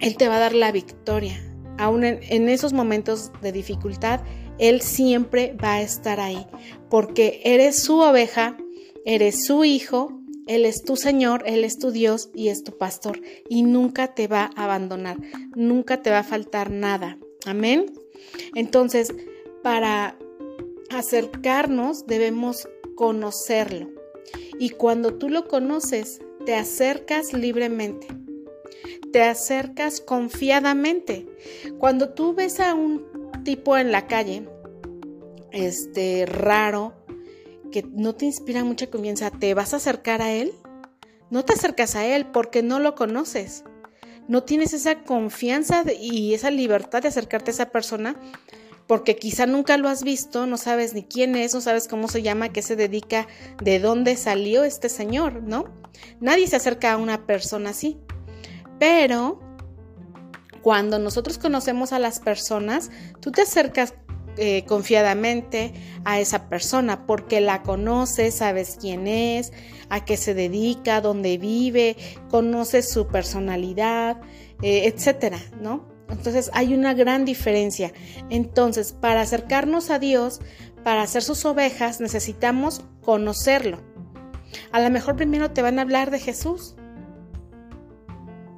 Él 0.00 0.16
te 0.16 0.28
va 0.28 0.36
a 0.36 0.40
dar 0.40 0.54
la 0.54 0.72
victoria. 0.72 1.38
Aún 1.78 2.04
en, 2.04 2.48
esos 2.48 2.72
momentos 2.72 3.32
de 3.40 3.52
dificultad, 3.52 4.20
Él 4.58 4.80
siempre 4.82 5.56
va 5.62 5.74
a 5.74 5.82
estar 5.82 6.20
ahí, 6.20 6.46
porque 6.90 7.40
eres 7.44 7.78
su 7.78 8.00
oveja, 8.00 8.58
eres 9.06 9.46
su 9.46 9.64
hijo, 9.64 10.20
Él 10.46 10.66
es 10.66 10.82
tu 10.82 10.96
Señor, 10.96 11.42
Él 11.46 11.64
es 11.64 11.78
tu 11.78 11.90
Dios 11.90 12.30
y 12.34 12.48
es 12.48 12.64
tu 12.64 12.76
pastor, 12.76 13.20
y 13.48 13.62
nunca 13.62 14.14
te 14.14 14.26
va 14.26 14.50
a 14.56 14.64
abandonar, 14.64 15.16
nunca 15.54 16.02
te 16.02 16.10
va 16.10 16.18
a 16.18 16.24
faltar 16.24 16.70
nada. 16.70 17.18
Amén. 17.46 17.86
Entonces, 18.54 19.14
para 19.62 20.18
acercarnos 20.90 22.06
debemos 22.06 22.68
conocerlo. 22.94 23.88
Y 24.58 24.70
cuando 24.70 25.14
tú 25.14 25.30
lo 25.30 25.48
conoces, 25.48 26.20
te 26.44 26.54
acercas 26.54 27.32
libremente. 27.32 28.19
Te 29.12 29.22
acercas 29.22 30.00
confiadamente. 30.00 31.26
Cuando 31.78 32.10
tú 32.10 32.34
ves 32.34 32.60
a 32.60 32.74
un 32.74 33.06
tipo 33.44 33.76
en 33.76 33.92
la 33.92 34.06
calle, 34.06 34.48
este 35.52 36.26
raro, 36.26 36.94
que 37.72 37.82
no 37.82 38.14
te 38.14 38.26
inspira 38.26 38.64
mucha 38.64 38.88
confianza, 38.88 39.30
¿te 39.30 39.54
vas 39.54 39.72
a 39.72 39.76
acercar 39.76 40.22
a 40.22 40.32
él? 40.32 40.52
No 41.30 41.44
te 41.44 41.52
acercas 41.52 41.94
a 41.94 42.04
él 42.04 42.26
porque 42.26 42.62
no 42.62 42.80
lo 42.80 42.94
conoces. 42.94 43.64
No 44.28 44.42
tienes 44.42 44.72
esa 44.72 45.02
confianza 45.02 45.84
y 46.00 46.34
esa 46.34 46.50
libertad 46.50 47.02
de 47.02 47.08
acercarte 47.08 47.50
a 47.50 47.54
esa 47.54 47.70
persona 47.70 48.16
porque 48.90 49.14
quizá 49.14 49.46
nunca 49.46 49.76
lo 49.76 49.88
has 49.88 50.02
visto, 50.02 50.48
no 50.48 50.56
sabes 50.56 50.94
ni 50.94 51.04
quién 51.04 51.36
es, 51.36 51.54
no 51.54 51.60
sabes 51.60 51.86
cómo 51.86 52.08
se 52.08 52.22
llama, 52.22 52.48
qué 52.48 52.60
se 52.60 52.74
dedica, 52.74 53.28
de 53.62 53.78
dónde 53.78 54.16
salió 54.16 54.64
este 54.64 54.88
señor, 54.88 55.44
¿no? 55.44 55.66
Nadie 56.18 56.48
se 56.48 56.56
acerca 56.56 56.92
a 56.92 56.96
una 56.96 57.24
persona 57.24 57.70
así. 57.70 57.98
Pero 58.80 59.38
cuando 60.62 60.98
nosotros 60.98 61.38
conocemos 61.38 61.92
a 61.92 62.00
las 62.00 62.18
personas, 62.18 62.90
tú 63.20 63.30
te 63.30 63.42
acercas 63.42 63.94
eh, 64.36 64.64
confiadamente 64.64 65.74
a 66.04 66.18
esa 66.18 66.48
persona 66.48 67.06
porque 67.06 67.40
la 67.40 67.62
conoces, 67.62 68.36
sabes 68.36 68.78
quién 68.80 69.06
es, 69.06 69.52
a 69.90 70.04
qué 70.04 70.16
se 70.16 70.34
dedica, 70.34 71.00
dónde 71.00 71.36
vive, 71.36 71.96
conoces 72.30 72.90
su 72.90 73.06
personalidad, 73.06 74.20
eh, 74.62 74.86
etcétera, 74.86 75.38
¿no? 75.60 75.88
Entonces 76.08 76.50
hay 76.54 76.74
una 76.74 76.94
gran 76.94 77.24
diferencia. 77.24 77.92
Entonces, 78.30 78.92
para 78.92 79.20
acercarnos 79.20 79.90
a 79.90 79.98
Dios, 79.98 80.40
para 80.82 81.06
ser 81.06 81.22
sus 81.22 81.44
ovejas, 81.44 82.00
necesitamos 82.00 82.82
conocerlo. 83.02 83.78
A 84.72 84.80
lo 84.80 84.90
mejor 84.90 85.16
primero 85.16 85.50
te 85.50 85.62
van 85.62 85.78
a 85.78 85.82
hablar 85.82 86.10
de 86.10 86.18
Jesús. 86.18 86.76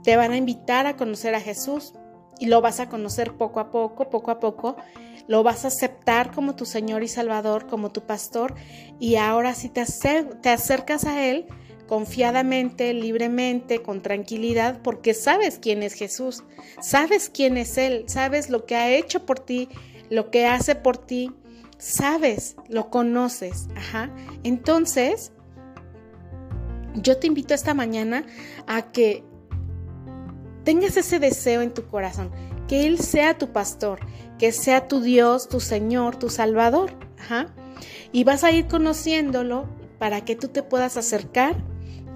Te 0.02 0.16
van 0.16 0.32
a 0.32 0.37
invitar 0.37 0.87
a 0.87 0.97
conocer 0.97 1.35
a 1.35 1.40
Jesús 1.40 1.94
y 2.38 2.47
lo 2.47 2.61
vas 2.61 2.80
a 2.80 2.88
conocer 2.88 3.35
poco 3.35 3.61
a 3.61 3.71
poco, 3.71 4.11
poco 4.11 4.30
a 4.30 4.40
poco. 4.40 4.76
Lo 5.28 5.42
vas 5.42 5.64
a 5.64 5.68
aceptar 5.68 6.32
como 6.32 6.56
tu 6.56 6.66
Señor 6.66 7.02
y 7.02 7.09
Salvador, 7.09 7.66
como 7.68 7.92
tu 7.92 8.02
pastor. 8.02 8.54
Y 8.99 9.16
ahora 9.16 9.54
si 9.54 9.68
te, 9.68 9.85
te 10.42 10.49
acercas 10.49 11.04
a 11.04 11.25
Él, 11.25 11.47
confiadamente, 11.87 12.92
libremente, 12.94 13.82
con 13.82 14.02
tranquilidad, 14.02 14.80
porque 14.82 15.14
sabes 15.14 15.59
quién 15.61 15.82
es 15.82 15.94
Jesús, 15.94 16.42
sabes 16.80 17.28
quién 17.28 17.56
es 17.56 17.78
Él, 17.78 18.04
sabes 18.09 18.50
lo 18.50 18.64
que 18.64 18.76
ha 18.76 18.90
hecho 18.90 19.26
por 19.26 19.38
ti, 19.38 19.68
lo 20.11 20.30
que 20.30 20.47
hace 20.47 20.75
por 20.75 20.99
ti, 20.99 21.32
sabes, 21.78 22.56
lo 22.68 22.90
conoces. 22.90 23.68
Ajá. 23.76 24.11
Entonces, 24.42 25.32
yo 26.94 27.18
te 27.18 27.26
invito 27.26 27.54
esta 27.54 27.75
mañana 27.75 28.25
a 28.66 28.90
que 28.92 29.25
tengas 30.64 30.97
ese 30.97 31.19
deseo 31.19 31.62
en 31.62 31.73
tu 31.73 31.87
corazón, 31.87 32.31
que 32.69 32.87
Él 32.87 32.99
sea 32.99 33.38
tu 33.38 33.52
pastor, 33.52 34.00
que 34.38 34.52
sea 34.52 34.88
tu 34.88 35.00
Dios, 35.00 35.49
tu 35.49 35.61
Señor, 35.61 36.16
tu 36.16 36.28
Salvador. 36.28 36.92
Ajá. 37.19 37.54
Y 38.12 38.25
vas 38.25 38.45
a 38.45 38.52
ir 38.52 38.66
conociéndolo 38.66 39.66
para 39.99 40.25
que 40.25 40.37
tú 40.37 40.49
te 40.49 40.62
puedas 40.62 40.97
acercar 40.97 41.57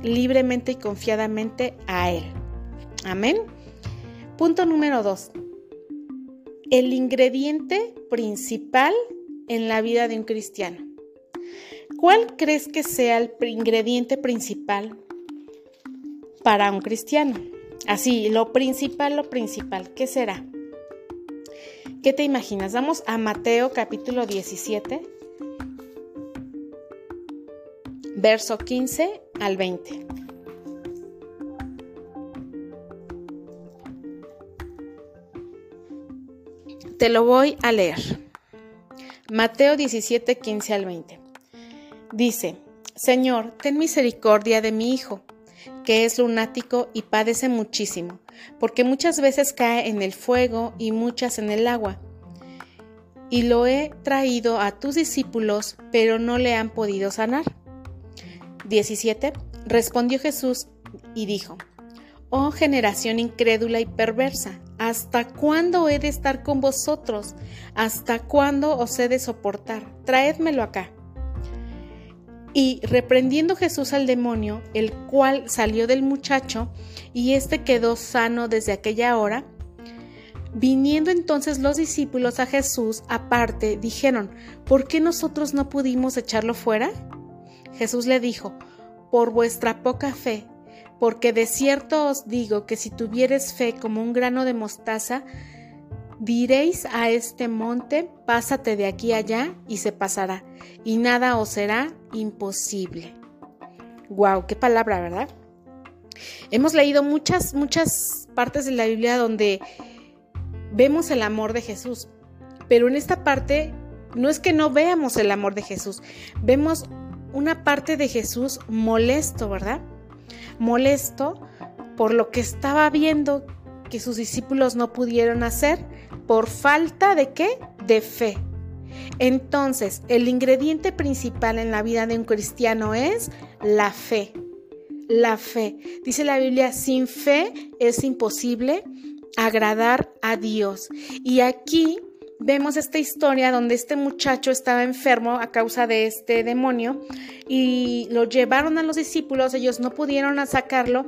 libremente 0.02 0.72
y 0.72 0.76
confiadamente 0.76 1.74
a 1.86 2.10
Él. 2.10 2.24
Amén. 3.04 3.38
Punto 4.36 4.66
número 4.66 5.02
dos. 5.02 5.30
El 6.70 6.92
ingrediente 6.92 7.94
principal 8.10 8.92
en 9.48 9.68
la 9.68 9.80
vida 9.80 10.08
de 10.08 10.18
un 10.18 10.24
cristiano. 10.24 10.78
¿Cuál 11.96 12.36
crees 12.36 12.68
que 12.68 12.82
sea 12.82 13.18
el 13.18 13.32
ingrediente 13.40 14.18
principal 14.18 14.98
para 16.42 16.70
un 16.70 16.80
cristiano? 16.80 17.55
Así, 17.86 18.28
lo 18.30 18.52
principal, 18.52 19.14
lo 19.14 19.30
principal, 19.30 19.90
¿qué 19.94 20.08
será? 20.08 20.44
¿Qué 22.02 22.12
te 22.12 22.24
imaginas? 22.24 22.72
Vamos 22.72 23.04
a 23.06 23.16
Mateo 23.16 23.72
capítulo 23.72 24.26
17, 24.26 25.02
verso 28.16 28.58
15 28.58 29.20
al 29.40 29.56
20. 29.56 30.06
Te 36.98 37.08
lo 37.08 37.24
voy 37.24 37.56
a 37.62 37.70
leer. 37.70 38.20
Mateo 39.30 39.76
17, 39.76 40.38
15 40.38 40.74
al 40.74 40.84
20. 40.86 41.20
Dice, 42.12 42.56
Señor, 42.96 43.52
ten 43.62 43.78
misericordia 43.78 44.60
de 44.60 44.72
mi 44.72 44.92
hijo, 44.92 45.20
que 45.84 46.04
es 46.04 46.18
lunático 46.18 46.88
y 46.92 47.02
padece 47.02 47.48
muchísimo, 47.48 48.20
porque 48.58 48.84
muchas 48.84 49.20
veces 49.20 49.52
cae 49.52 49.88
en 49.88 50.02
el 50.02 50.12
fuego 50.12 50.74
y 50.78 50.92
muchas 50.92 51.38
en 51.38 51.50
el 51.50 51.66
agua. 51.66 52.00
Y 53.30 53.42
lo 53.42 53.66
he 53.66 53.92
traído 54.02 54.60
a 54.60 54.78
tus 54.78 54.94
discípulos, 54.94 55.76
pero 55.90 56.18
no 56.18 56.38
le 56.38 56.54
han 56.54 56.70
podido 56.70 57.10
sanar. 57.10 57.44
17. 58.68 59.32
Respondió 59.66 60.18
Jesús 60.18 60.68
y 61.14 61.26
dijo, 61.26 61.58
Oh 62.30 62.50
generación 62.50 63.18
incrédula 63.18 63.80
y 63.80 63.86
perversa, 63.86 64.60
¿hasta 64.78 65.26
cuándo 65.26 65.88
he 65.88 65.98
de 65.98 66.08
estar 66.08 66.42
con 66.42 66.60
vosotros? 66.60 67.34
¿Hasta 67.74 68.18
cuándo 68.18 68.76
os 68.76 68.98
he 68.98 69.08
de 69.08 69.18
soportar? 69.18 69.82
Traédmelo 70.04 70.62
acá. 70.62 70.90
Y 72.56 72.80
reprendiendo 72.86 73.54
Jesús 73.54 73.92
al 73.92 74.06
demonio, 74.06 74.62
el 74.72 74.90
cual 74.90 75.44
salió 75.46 75.86
del 75.86 76.02
muchacho, 76.02 76.72
y 77.12 77.34
éste 77.34 77.64
quedó 77.64 77.96
sano 77.96 78.48
desde 78.48 78.72
aquella 78.72 79.18
hora, 79.18 79.44
Viniendo 80.58 81.10
entonces 81.10 81.58
los 81.58 81.76
discípulos 81.76 82.40
a 82.40 82.46
Jesús 82.46 83.02
aparte, 83.10 83.76
dijeron, 83.76 84.30
¿por 84.64 84.88
qué 84.88 85.00
nosotros 85.00 85.52
no 85.52 85.68
pudimos 85.68 86.16
echarlo 86.16 86.54
fuera? 86.54 86.90
Jesús 87.74 88.06
le 88.06 88.20
dijo, 88.20 88.54
por 89.10 89.32
vuestra 89.32 89.82
poca 89.82 90.14
fe, 90.14 90.46
porque 90.98 91.34
de 91.34 91.44
cierto 91.44 92.06
os 92.06 92.26
digo 92.26 92.64
que 92.64 92.76
si 92.76 92.88
tuvieres 92.88 93.52
fe 93.52 93.74
como 93.74 94.02
un 94.02 94.14
grano 94.14 94.46
de 94.46 94.54
mostaza, 94.54 95.24
diréis 96.18 96.86
a 96.86 97.10
este 97.10 97.48
monte, 97.48 98.10
pásate 98.26 98.76
de 98.76 98.86
aquí 98.86 99.12
allá 99.12 99.54
y 99.68 99.78
se 99.78 99.92
pasará, 99.92 100.44
y 100.84 100.98
nada 100.98 101.36
os 101.36 101.50
será 101.50 101.92
imposible. 102.12 103.14
Wow, 104.08 104.46
qué 104.46 104.56
palabra, 104.56 105.00
¿verdad? 105.00 105.28
Hemos 106.50 106.74
leído 106.74 107.02
muchas, 107.02 107.54
muchas 107.54 108.28
partes 108.34 108.64
de 108.64 108.72
la 108.72 108.86
Biblia 108.86 109.18
donde 109.18 109.60
vemos 110.72 111.10
el 111.10 111.22
amor 111.22 111.52
de 111.52 111.62
Jesús, 111.62 112.08
pero 112.68 112.88
en 112.88 112.96
esta 112.96 113.24
parte 113.24 113.72
no 114.14 114.28
es 114.28 114.40
que 114.40 114.52
no 114.52 114.70
veamos 114.70 115.16
el 115.16 115.30
amor 115.30 115.54
de 115.54 115.62
Jesús, 115.62 116.02
vemos 116.42 116.84
una 117.32 117.64
parte 117.64 117.96
de 117.96 118.08
Jesús 118.08 118.60
molesto, 118.68 119.48
¿verdad? 119.48 119.80
Molesto 120.58 121.40
por 121.96 122.14
lo 122.14 122.30
que 122.30 122.40
estaba 122.40 122.88
viendo 122.90 123.46
que 123.88 124.00
sus 124.00 124.16
discípulos 124.16 124.76
no 124.76 124.92
pudieron 124.92 125.42
hacer 125.42 125.78
por 126.26 126.48
falta 126.48 127.14
de 127.14 127.32
qué? 127.32 127.58
De 127.86 128.00
fe. 128.00 128.36
Entonces, 129.18 130.02
el 130.08 130.28
ingrediente 130.28 130.92
principal 130.92 131.58
en 131.58 131.70
la 131.70 131.82
vida 131.82 132.06
de 132.06 132.18
un 132.18 132.24
cristiano 132.24 132.94
es 132.94 133.30
la 133.62 133.90
fe. 133.90 134.32
La 135.08 135.36
fe. 135.36 135.76
Dice 136.04 136.24
la 136.24 136.38
Biblia, 136.38 136.72
sin 136.72 137.06
fe 137.06 137.52
es 137.78 138.02
imposible 138.04 138.84
agradar 139.36 140.12
a 140.22 140.36
Dios. 140.36 140.88
Y 141.22 141.40
aquí 141.40 141.98
vemos 142.38 142.76
esta 142.76 142.98
historia 142.98 143.52
donde 143.52 143.74
este 143.74 143.96
muchacho 143.96 144.50
estaba 144.50 144.82
enfermo 144.82 145.38
a 145.40 145.50
causa 145.52 145.86
de 145.86 146.06
este 146.06 146.44
demonio 146.44 147.00
y 147.48 148.08
lo 148.10 148.24
llevaron 148.24 148.78
a 148.78 148.82
los 148.82 148.96
discípulos, 148.96 149.54
ellos 149.54 149.80
no 149.80 149.90
pudieron 149.90 150.44
sacarlo, 150.46 151.06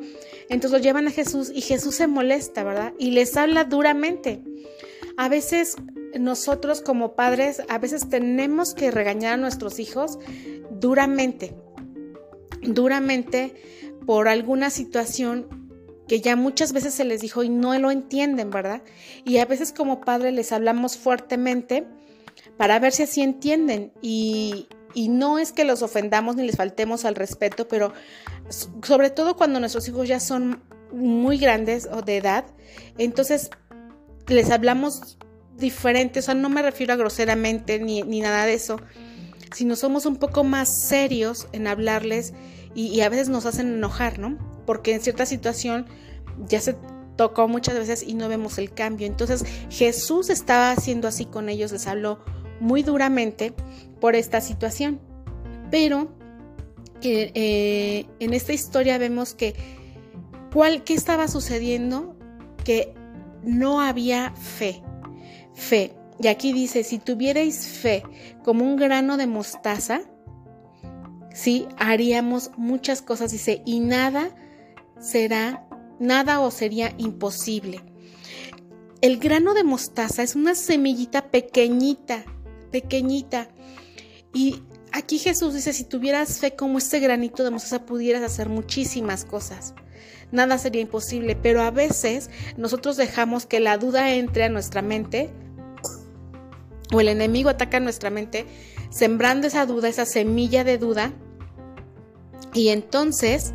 entonces 0.48 0.78
lo 0.78 0.82
llevan 0.82 1.08
a 1.08 1.10
Jesús 1.10 1.50
y 1.54 1.60
Jesús 1.60 1.96
se 1.96 2.06
molesta, 2.06 2.64
¿verdad? 2.64 2.94
Y 2.98 3.10
les 3.10 3.36
habla 3.36 3.64
duramente. 3.64 4.42
A 5.16 5.28
veces 5.28 5.76
nosotros 6.18 6.80
como 6.80 7.14
padres, 7.14 7.62
a 7.68 7.78
veces 7.78 8.08
tenemos 8.08 8.74
que 8.74 8.90
regañar 8.90 9.34
a 9.34 9.36
nuestros 9.36 9.78
hijos 9.78 10.18
duramente, 10.70 11.54
duramente 12.62 13.54
por 14.06 14.28
alguna 14.28 14.70
situación 14.70 15.46
que 16.06 16.20
ya 16.20 16.36
muchas 16.36 16.72
veces 16.72 16.94
se 16.94 17.04
les 17.04 17.20
dijo 17.20 17.42
y 17.42 17.50
no 17.50 17.78
lo 17.78 17.90
entienden, 17.90 18.50
¿verdad? 18.50 18.82
Y 19.24 19.38
a 19.38 19.44
veces 19.44 19.72
como 19.72 20.00
padre 20.00 20.32
les 20.32 20.52
hablamos 20.52 20.96
fuertemente 20.96 21.86
para 22.56 22.78
ver 22.78 22.92
si 22.92 23.02
así 23.02 23.20
entienden 23.20 23.92
y, 24.00 24.68
y 24.94 25.08
no 25.08 25.38
es 25.38 25.52
que 25.52 25.64
los 25.64 25.82
ofendamos 25.82 26.36
ni 26.36 26.46
les 26.46 26.56
faltemos 26.56 27.04
al 27.04 27.14
respeto, 27.14 27.68
pero 27.68 27.92
sobre 28.82 29.10
todo 29.10 29.36
cuando 29.36 29.60
nuestros 29.60 29.88
hijos 29.88 30.08
ya 30.08 30.20
son 30.20 30.62
muy 30.92 31.38
grandes 31.38 31.88
o 31.90 32.02
de 32.02 32.16
edad, 32.16 32.44
entonces 32.96 33.50
les 34.26 34.50
hablamos 34.50 35.18
diferente, 35.56 36.20
o 36.20 36.22
sea, 36.22 36.34
no 36.34 36.48
me 36.48 36.62
refiero 36.62 36.92
a 36.92 36.96
groseramente 36.96 37.78
ni, 37.78 38.02
ni 38.02 38.20
nada 38.20 38.46
de 38.46 38.54
eso, 38.54 38.80
sino 39.54 39.76
somos 39.76 40.06
un 40.06 40.16
poco 40.16 40.44
más 40.44 40.68
serios 40.68 41.48
en 41.52 41.66
hablarles 41.66 42.34
y, 42.74 43.00
a 43.00 43.08
veces 43.08 43.28
nos 43.28 43.46
hacen 43.46 43.74
enojar, 43.74 44.18
¿no? 44.18 44.38
Porque 44.64 44.94
en 44.94 45.00
cierta 45.00 45.26
situación 45.26 45.86
ya 46.46 46.60
se 46.60 46.76
tocó 47.16 47.48
muchas 47.48 47.74
veces 47.74 48.04
y 48.06 48.14
no 48.14 48.28
vemos 48.28 48.58
el 48.58 48.72
cambio. 48.72 49.06
Entonces 49.06 49.44
Jesús 49.68 50.30
estaba 50.30 50.70
haciendo 50.70 51.08
así 51.08 51.24
con 51.24 51.48
ellos, 51.48 51.72
les 51.72 51.86
habló 51.88 52.20
muy 52.60 52.82
duramente 52.82 53.52
por 54.00 54.14
esta 54.14 54.40
situación. 54.40 55.00
Pero 55.70 56.08
eh, 57.02 58.06
en 58.18 58.34
esta 58.34 58.52
historia 58.52 58.98
vemos 58.98 59.34
que 59.34 59.54
¿cuál, 60.52 60.84
¿qué 60.84 60.94
estaba 60.94 61.28
sucediendo? 61.28 62.16
Que 62.64 62.94
no 63.42 63.80
había 63.80 64.32
fe. 64.32 64.82
Fe. 65.54 65.94
Y 66.20 66.28
aquí 66.28 66.52
dice, 66.52 66.82
si 66.82 66.98
tuvierais 66.98 67.66
fe 67.68 68.02
como 68.42 68.64
un 68.64 68.76
grano 68.76 69.16
de 69.16 69.26
mostaza, 69.26 70.00
sí, 71.32 71.66
haríamos 71.78 72.50
muchas 72.56 73.02
cosas, 73.02 73.30
dice, 73.30 73.62
y 73.64 73.80
nada 73.80 74.34
será, 75.00 75.68
nada 76.00 76.40
o 76.40 76.50
sería 76.50 76.92
imposible. 76.98 77.80
El 79.00 79.18
grano 79.18 79.54
de 79.54 79.62
mostaza 79.62 80.24
es 80.24 80.34
una 80.34 80.56
semillita 80.56 81.30
pequeñita, 81.30 82.24
pequeñita. 82.70 83.48
Y 84.32 84.62
aquí 84.92 85.18
Jesús 85.18 85.54
dice, 85.54 85.72
si 85.72 85.84
tuvieras 85.84 86.38
fe 86.38 86.54
como 86.54 86.78
este 86.78 87.00
granito 87.00 87.44
de 87.44 87.50
mostaza, 87.50 87.86
pudieras 87.86 88.22
hacer 88.22 88.48
muchísimas 88.48 89.24
cosas. 89.24 89.74
Nada 90.30 90.58
sería 90.58 90.82
imposible, 90.82 91.36
pero 91.36 91.62
a 91.62 91.70
veces 91.70 92.30
nosotros 92.56 92.96
dejamos 92.96 93.46
que 93.46 93.60
la 93.60 93.78
duda 93.78 94.10
entre 94.12 94.44
a 94.44 94.48
nuestra 94.48 94.82
mente 94.82 95.30
o 96.92 97.00
el 97.00 97.08
enemigo 97.08 97.48
ataca 97.50 97.80
nuestra 97.80 98.10
mente 98.10 98.46
sembrando 98.90 99.46
esa 99.46 99.66
duda, 99.66 99.88
esa 99.88 100.06
semilla 100.06 100.64
de 100.64 100.78
duda, 100.78 101.12
y 102.54 102.68
entonces 102.68 103.52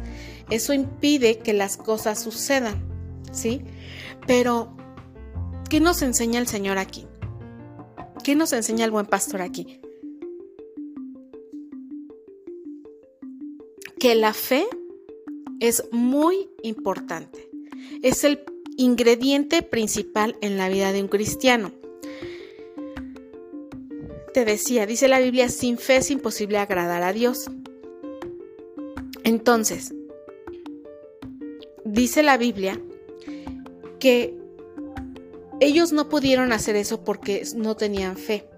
eso 0.49 0.73
impide 0.73 1.39
que 1.39 1.53
las 1.53 1.77
cosas 1.77 2.21
sucedan, 2.21 2.83
¿sí? 3.31 3.61
Pero, 4.27 4.75
¿qué 5.69 5.79
nos 5.79 6.01
enseña 6.01 6.39
el 6.39 6.47
Señor 6.47 6.77
aquí? 6.77 7.07
¿Qué 8.23 8.35
nos 8.35 8.53
enseña 8.53 8.85
el 8.85 8.91
buen 8.91 9.05
pastor 9.05 9.41
aquí? 9.41 9.79
Que 13.99 14.15
la 14.15 14.33
fe 14.33 14.65
es 15.59 15.83
muy 15.91 16.49
importante. 16.63 17.49
Es 18.01 18.23
el 18.23 18.43
ingrediente 18.77 19.61
principal 19.61 20.35
en 20.41 20.57
la 20.57 20.69
vida 20.69 20.91
de 20.91 21.01
un 21.01 21.07
cristiano 21.07 21.71
te 24.33 24.45
decía, 24.45 24.85
dice 24.85 25.07
la 25.07 25.19
Biblia, 25.19 25.47
sin 25.47 25.77
fe 25.77 25.97
es 25.97 26.11
imposible 26.11 26.57
agradar 26.57 27.03
a 27.03 27.13
Dios. 27.13 27.49
Entonces, 29.23 29.93
dice 31.85 32.23
la 32.23 32.37
Biblia 32.37 32.81
que 33.99 34.35
ellos 35.63 35.91
no 35.91 36.09
pudieron 36.09 36.51
hacer 36.51 36.75
eso 36.75 37.03
porque 37.03 37.43
no 37.55 37.75
tenían 37.75 38.17
fe. 38.17 38.49